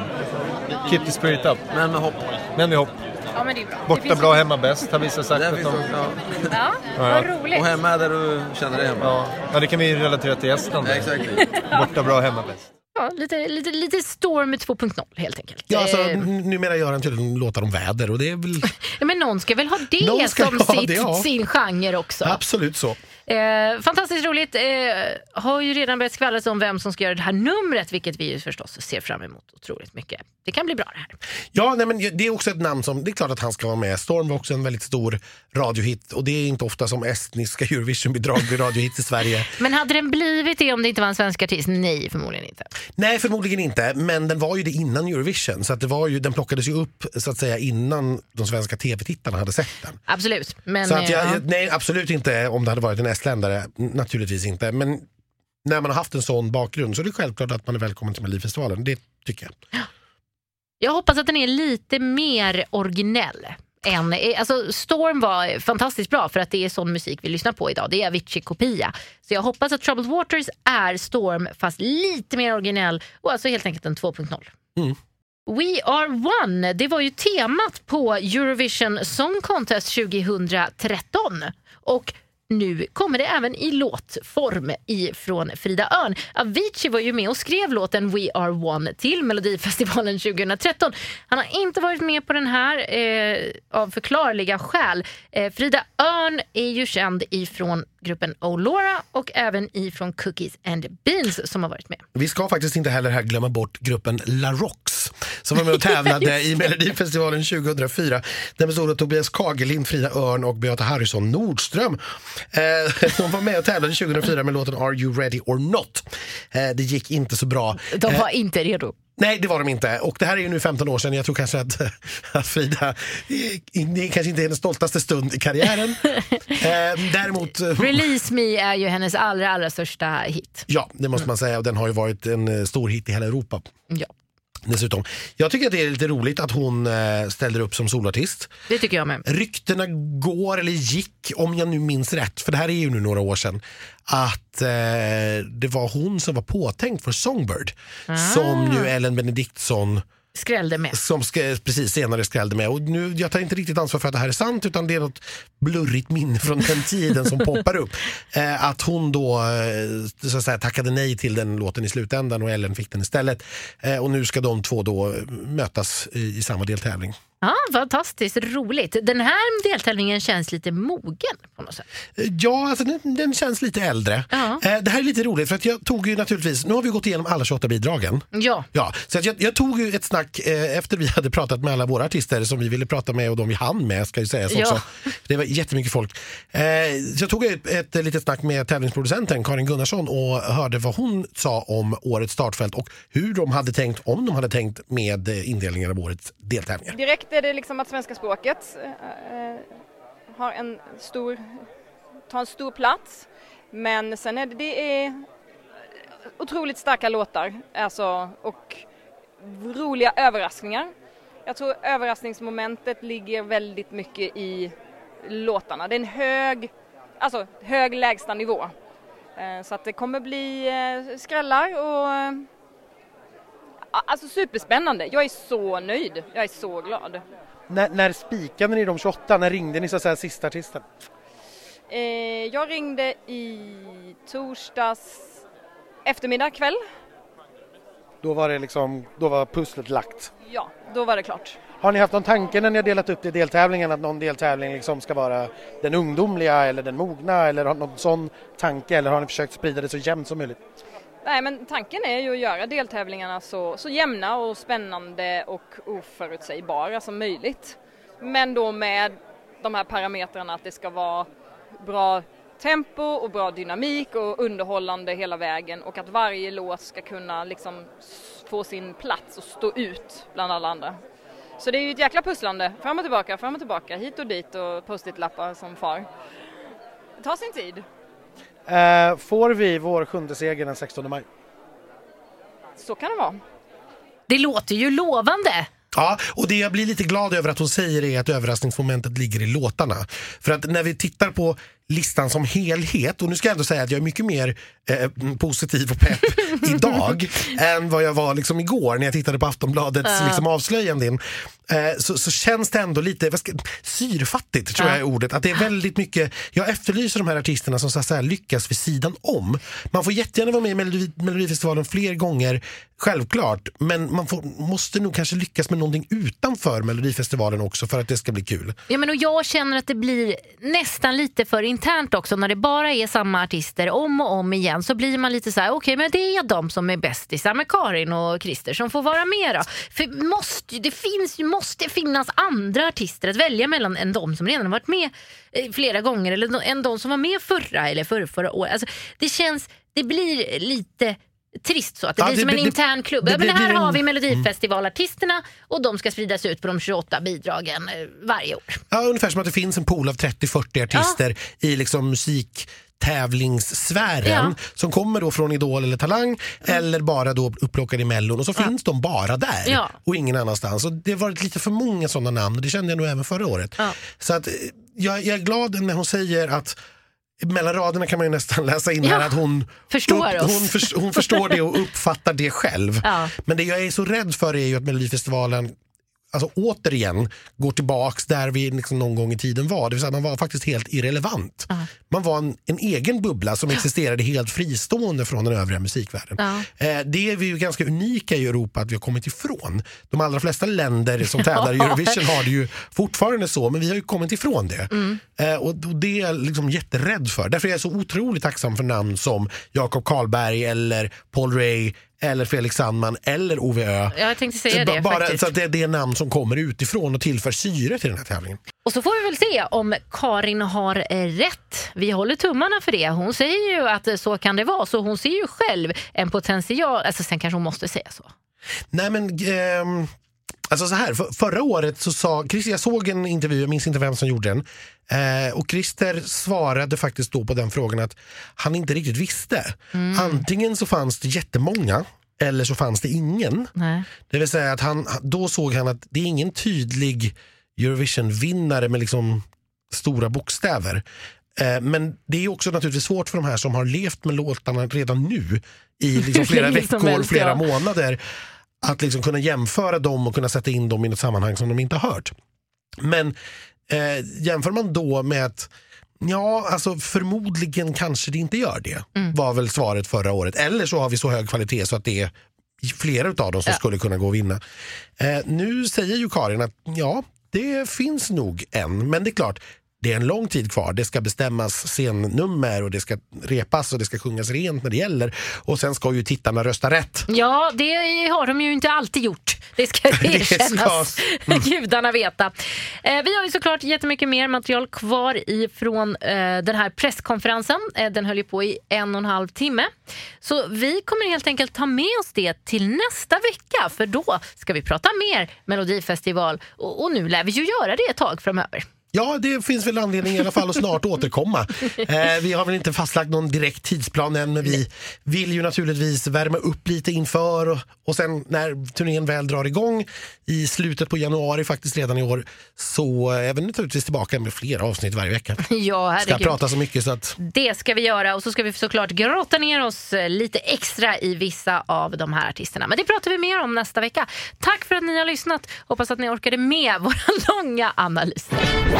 [0.90, 1.58] keep the spirit up.
[1.74, 2.14] Men med hopp.
[2.56, 2.88] Men med hopp.
[3.36, 3.76] Ja, men det är bra.
[3.88, 5.66] Borta Det bra, hemma bäst har vissa sagt att de...
[5.66, 6.04] också, ja.
[6.50, 7.60] Ja, vad roligt.
[7.60, 9.04] Och hemma är där du känner dig hemma.
[9.04, 9.26] Ja.
[9.52, 10.88] ja, det kan vi relatera till Estland.
[10.88, 11.22] Ja, exakt.
[11.80, 12.73] Borta bra, hemma bäst.
[12.94, 15.64] Ja, lite, lite, lite Storm 2.0 helt enkelt.
[15.68, 18.62] Ja, alltså, Eh, numera gör han tydligen låtar om väder och det är väl
[19.00, 21.14] men någon ska väl ha det som ha sitt, det, ja.
[21.22, 22.24] sin genre också.
[22.24, 22.96] absolut så.
[23.26, 24.54] Eh, fantastiskt roligt.
[24.54, 24.62] Eh,
[25.32, 28.32] har ju redan börjat skvallras om vem som ska göra det här numret, vilket vi
[28.32, 30.20] ju förstås ser fram emot otroligt mycket.
[30.44, 31.08] Det kan bli bra det här.
[31.52, 33.66] Ja, nej, men det är också ett namn som, det är klart att han ska
[33.66, 34.00] vara med.
[34.00, 35.20] Storm var också en väldigt stor
[35.56, 39.46] radiohit och det är inte ofta som estniska Eurovision-bidrag blir radiohit i Sverige.
[39.58, 41.68] Men hade den blivit det om det inte var en svensk artist?
[41.68, 42.64] Nej, förmodligen inte.
[42.94, 46.20] Nej, förmodligen inte, men den var ju det innan Eurovision så att det var ju,
[46.20, 49.98] den plockades ju upp så att säga innan de svenska tv-tittarna hade sett den.
[50.04, 50.56] Absolut.
[50.64, 51.40] Men, så att jag, eh, ja.
[51.44, 54.72] nej, absolut inte om det hade varit en estländare, naturligtvis inte.
[54.72, 55.00] Men
[55.64, 58.14] när man har haft en sån bakgrund så är det självklart att man är välkommen
[58.14, 59.82] till Melodifestivalen, det tycker jag.
[60.78, 63.46] Jag hoppas att den är lite mer originell.
[63.86, 67.70] Än, alltså Storm var fantastiskt bra för att det är sån musik vi lyssnar på
[67.70, 67.90] idag.
[67.90, 68.92] Det är Avicii-kopia.
[69.20, 73.66] Så jag hoppas att Troubled Waters är Storm fast lite mer originell och alltså helt
[73.66, 74.44] enkelt en 2.0.
[74.76, 74.94] Mm.
[75.46, 76.08] We are
[76.44, 81.42] one, det var ju temat på Eurovision Song Contest 2013.
[81.72, 82.14] Och
[82.50, 86.14] nu kommer det även i låtform ifrån Frida Örn.
[86.34, 90.92] Avicii var ju med och skrev låten We are one till Melodifestivalen 2013.
[91.28, 95.04] Han har inte varit med på den här eh, av förklarliga skäl.
[95.32, 101.40] Eh, Frida Örn är ju känd ifrån gruppen Olora och även ifrån Cookies and Beans
[101.52, 101.98] som har varit med.
[102.12, 105.10] Vi ska faktiskt inte heller här glömma bort gruppen La Rox
[105.42, 108.22] som var med och tävlade i Melodifestivalen 2004.
[108.56, 111.98] Den bestod av Tobias Kagerlind, Frida Örn och Beata Harrison Nordström.
[112.50, 112.60] Eh,
[113.16, 116.02] de var med och tävlade 2004 med låten Are you ready or not?
[116.50, 117.78] Eh, det gick inte så bra.
[117.96, 118.92] De Eh, var inte redo.
[119.16, 119.98] Nej, det var de inte.
[119.98, 121.12] Och det här är ju nu 15 år sedan.
[121.12, 121.80] Jag tror kanske att,
[122.32, 125.90] att Frida, eh, det är kanske inte hennes stoltaste stund i karriären.
[126.48, 127.60] eh, däremot...
[127.60, 130.64] eh, Release Me är ju hennes allra, allra största hit.
[130.66, 131.58] Ja, det måste man säga.
[131.58, 133.62] Och den har ju varit en stor hit i hela Europa.
[133.88, 134.06] Ja.
[134.66, 135.04] Dessutom.
[135.36, 138.48] Jag tycker att det är lite roligt att hon eh, ställer upp som soloartist.
[138.68, 139.22] Det tycker jag med.
[139.26, 139.86] Ryktena
[140.20, 143.20] går, eller gick, om jag nu minns rätt, för det här är ju nu några
[143.20, 143.62] år sedan,
[144.04, 144.68] att eh,
[145.50, 147.72] det var hon som var påtänkt för Songbird.
[148.06, 148.16] Ah.
[148.16, 150.00] Som ju Ellen Benediktsson
[150.38, 150.98] Skrällde med.
[150.98, 152.68] som ska, precis senare skrällde med.
[152.68, 154.94] Och nu, jag tar inte riktigt ansvar för att det här är sant utan det
[154.94, 155.20] är något
[155.60, 157.90] blurrigt minne från den tiden som poppar upp.
[158.32, 162.42] Eh, att hon då eh, så att säga, tackade nej till den låten i slutändan
[162.42, 163.42] och Ellen fick den istället.
[163.80, 165.14] Eh, och nu ska de två då
[165.46, 167.14] mötas i, i samma deltävling.
[167.46, 168.96] Ja, fantastiskt roligt.
[169.02, 171.86] Den här deltävlingen känns lite mogen på något sätt.
[172.40, 174.14] Ja, alltså den, den känns lite äldre.
[174.62, 176.88] Eh, det här är lite roligt för att jag tog ju naturligtvis, nu har vi
[176.88, 178.20] gått igenom alla 28 bidragen.
[178.30, 178.64] Ja.
[178.72, 181.72] Ja, så att jag, jag tog ju ett snack eh, efter vi hade pratat med
[181.72, 184.26] alla våra artister som vi ville prata med och de vi hann med ska ju
[184.26, 184.60] sägas Ja.
[184.62, 184.80] också.
[185.28, 186.16] Det var jättemycket folk.
[186.50, 186.60] Eh,
[187.16, 191.26] så jag tog ett, ett litet snack med tävlingsproducenten Karin Gunnarsson och hörde vad hon
[191.36, 195.50] sa om årets startfält och hur de hade tänkt, om de hade tänkt med eh,
[195.50, 196.96] indelningen av årets deltävlingar.
[196.96, 199.56] Direkt är det liksom att svenska språket eh,
[200.36, 201.38] har en stor,
[202.28, 203.28] tar en stor plats.
[203.70, 205.24] Men sen är det, det är
[206.38, 208.76] otroligt starka låtar alltså, och
[209.62, 210.88] roliga överraskningar.
[211.44, 214.72] Jag tror överraskningsmomentet ligger väldigt mycket i
[215.28, 215.88] låtarna.
[215.88, 216.72] Det är en hög,
[217.18, 218.64] alltså, hög lägsta nivå.
[219.36, 222.32] Eh, så att det kommer bli eh, skrällar och eh,
[224.06, 225.06] Alltså superspännande.
[225.12, 226.22] Jag är så nöjd.
[226.34, 227.20] Jag är så glad.
[227.66, 229.38] När, när spikade ni de 28?
[229.38, 230.82] När ringde ni så att säga sista artisten?
[231.88, 232.00] Eh,
[232.46, 233.68] jag ringde i
[234.30, 235.20] torsdags
[236.04, 236.74] eftermiddag kväll.
[238.20, 240.32] Då var det liksom, då var pusslet lagt.
[240.50, 241.58] Ja, då var det klart.
[241.80, 244.18] Har ni haft någon tanke när ni har delat upp det i deltävlingen att någon
[244.18, 245.48] deltävling liksom ska vara
[245.82, 249.80] den ungdomliga eller den mogna eller har någon sån tanke eller har ni försökt sprida
[249.80, 250.58] det så jämnt som möjligt?
[251.24, 257.00] Nej, men tanken är ju att göra deltävlingarna så, så jämna och spännande och oförutsägbara
[257.00, 257.78] som möjligt.
[258.20, 259.12] Men då med
[259.62, 261.26] de här parametrarna att det ska vara
[261.86, 262.22] bra
[262.58, 267.84] tempo och bra dynamik och underhållande hela vägen och att varje låt ska kunna liksom
[268.46, 270.94] få sin plats och stå ut bland alla andra.
[271.58, 274.26] Så det är ju ett jäkla pusslande, fram och tillbaka, fram och tillbaka, hit och
[274.26, 276.04] dit och post-it-lappar som far.
[277.16, 277.82] Det tar sin tid.
[278.66, 281.22] Eh, får vi vår sjunde seger den 16 maj?
[282.86, 283.34] Så kan det vara.
[284.28, 285.66] Det låter ju lovande.
[285.96, 289.42] Ja, och det jag blir lite glad över att hon säger är att överraskningsmomentet ligger
[289.42, 289.94] i låtarna.
[290.40, 291.56] För att när vi tittar på
[291.88, 294.58] listan som helhet, och nu ska jag ändå säga att jag är mycket mer
[294.90, 296.20] eh, positiv och pepp
[296.68, 297.28] idag
[297.58, 300.26] än vad jag var liksom igår när jag tittade på Aftonbladets Ja.
[300.26, 301.18] liksom, avslöjanden.
[301.70, 304.92] Eh, så, så känns det ändå lite vad ska, syrfattigt, tror Ja.
[304.94, 305.32] jag är ordet.
[305.32, 308.78] Att det är väldigt mycket, jag efterlyser de här artisterna som så säga, lyckas vid
[308.78, 309.58] sidan om.
[309.90, 312.60] Man får jättegärna vara med i Melodi, Melodifestivalen fler gånger,
[312.98, 313.68] självklart.
[313.78, 318.16] Men man får, måste nog kanske lyckas med någonting utanför Melodifestivalen också för att det
[318.16, 318.74] ska bli kul.
[318.88, 322.56] Ja, men och jag känner att det blir nästan lite för internt också när det
[322.56, 325.96] bara är samma artister om och om igen så blir man lite så här: okej
[325.96, 329.54] men det är de som är bästisar med Karin och Christer som får vara med
[329.54, 329.62] då.
[329.90, 334.66] För måste, det finns, måste finnas andra artister att välja mellan än de som redan
[334.66, 335.10] har varit med
[335.52, 338.72] eh, flera gånger eller än de som var med förra eller förra, förra året.
[338.72, 338.86] Alltså,
[339.18, 341.16] det känns, det blir lite
[341.62, 343.24] trist så att det Ja, blir det som en det- intern klubb.
[343.24, 344.14] det ja, men här har vi Mm.
[344.14, 347.94] Melodifestivalartisterna och de ska spridas ut på de 28 bidragen eh,
[348.28, 348.62] varje år.
[348.88, 354.54] Ja, ungefär som att det finns en pool av 30-40 artister i liksom musiktävlingssfären Ja.
[354.74, 358.52] som kommer då från Idol eller Talang eller bara då upplockade i Mellon och så
[358.52, 359.90] finns de bara där Ja.
[360.04, 360.84] och ingen annanstans.
[360.84, 363.24] Och det har varit lite för många sådana namn och det kände jag nog även
[363.24, 363.74] förra året.
[364.18, 364.52] Så att, eh,
[364.96, 366.76] jag, jag är glad när hon säger att
[367.52, 369.26] mellan raderna kan man ju nästan läsa in här Ja.
[369.26, 370.52] att hon Förstår oss.
[370.60, 373.00] hon, förs- hon förstår det och uppfattar det själv.
[373.04, 373.28] Ja.
[373.44, 375.70] Men det jag är så rädd för är ju att Melodifestivalen
[376.34, 379.90] alltså återigen går tillbaks där vi liksom någon gång i tiden var.
[379.90, 381.66] Det vill säga man var faktiskt helt irrelevant.
[382.10, 386.36] Man var en, en egen bubbla som existerade helt fristående från den övriga musikvärlden.
[386.38, 386.86] Ja.
[386.86, 389.82] Eh, det är vi ganska unika i Europa att vi har kommit ifrån.
[390.10, 393.88] De allra flesta länder som tävlar i Eurovision har det ju fortfarande så, men vi
[393.88, 394.88] har ju kommit ifrån det.
[394.90, 395.18] Mm.
[395.38, 397.48] Eh, och, och det är jag liksom jätterädd för.
[397.48, 401.92] Därför är jag så otroligt tacksam för namn som Jakob Karlberg eller Paul Ray
[402.24, 404.10] eller Felix Sandman eller Ove Ö.
[404.16, 405.40] Ja, jag tänkte säga det bara, faktiskt.
[405.40, 408.24] så att det är det namn som kommer utifrån och tillför syre till den här
[408.24, 408.58] tävlingen.
[408.84, 411.90] Och så får vi väl se om Karin har eh, rätt.
[411.94, 413.08] Vi håller tummarna för det.
[413.08, 416.30] Hon säger ju att eh, så kan det vara, så hon ser ju själv en
[416.30, 417.02] potential.
[417.06, 418.24] Alltså, sen kanske hon måste säga så.
[418.90, 420.06] Nej men ehm,
[420.68, 423.86] alltså så här, för, förra året så sa Christer, jag såg en intervju, jag minns
[423.86, 424.64] inte vem som gjorde den.
[425.10, 428.16] Eh, och Christer svarade faktiskt då på den frågan att
[428.54, 429.74] han inte riktigt visste.
[429.92, 430.18] Mm.
[430.18, 432.04] Antingen så fanns det jättemånga
[432.40, 433.66] eller så fanns det ingen.
[433.72, 434.02] Nej.
[434.30, 437.36] Det vill säga att han, då såg han att det är ingen tydlig
[437.80, 439.42] Eurovision-vinnare med liksom
[439.92, 441.02] stora bokstäver.
[441.60, 444.86] Eh, men det är också naturligtvis svårt för de här som har levt med låtarna
[444.86, 445.60] redan nu
[446.02, 447.54] i liksom flera länge som veckor, helst, flera ja.
[447.54, 448.20] månader
[448.84, 451.78] att liksom kunna jämföra dem och kunna sätta in dem i något sammanhang som de
[451.78, 452.32] inte har hört.
[452.96, 453.34] Men
[453.90, 455.68] eh, jämför man då med att
[456.26, 459.04] Ja, alltså förmodligen kanske det inte gör det.
[459.34, 460.56] Var väl svaret förra året.
[460.56, 462.30] Eller så har vi så hög kvalitet så att det är
[462.94, 464.60] flera av dem som skulle kunna gå och vinna.
[465.16, 469.10] Eh, nu säger ju Karin att ja, det finns nog en.
[469.10, 469.60] Men det är klart,
[470.04, 470.92] det är en lång tid kvar.
[470.92, 474.96] Det ska bestämmas scennummer och det ska repas och det ska sjungas rent när det
[474.96, 475.34] gäller.
[475.64, 477.24] Och sen ska ju tittarna rösta rätt.
[477.28, 477.94] Ja, det
[478.28, 479.56] har de ju inte alltid gjort.
[479.76, 481.16] Det ska Det ska- erkännas.
[481.64, 482.44] Gudarna veta.
[483.02, 487.80] Eh, vi har ju såklart jättemycket mer material kvar ifrån eh, den här presskonferensen.
[487.94, 489.84] Eh, den höll ju på i en och en halv timme.
[490.40, 493.88] Så vi kommer helt enkelt ta med oss det till nästa vecka.
[493.96, 494.24] För då
[494.56, 496.60] ska vi prata mer Melodifestival.
[496.76, 498.84] Och, och nu lär vi ju göra det ett tag framöver.
[499.16, 501.66] Ja, det finns väl anledning i alla fall att snart återkomma.
[501.96, 504.88] Eh, vi har väl inte fastlagt någon direkt tidsplan än, men vi
[505.24, 510.04] vill ju naturligtvis värma upp lite inför och, och sen när turnén väl drar igång
[510.46, 512.44] i slutet på januari faktiskt redan i år
[512.76, 515.56] så är vi naturligtvis tillbaka med flera avsnitt varje vecka.
[515.70, 516.46] Ja, Ska herregud.
[516.48, 519.58] prata så mycket så att Det ska vi göra och så ska vi såklart grotta
[519.58, 522.86] ner oss eh, lite extra i vissa av de här artisterna.
[522.86, 524.26] Men det pratar vi mer om nästa vecka.
[524.60, 525.66] Tack för att ni har lyssnat.
[525.86, 527.14] Hoppas att ni orkade med våra
[527.48, 528.58] långa analyser.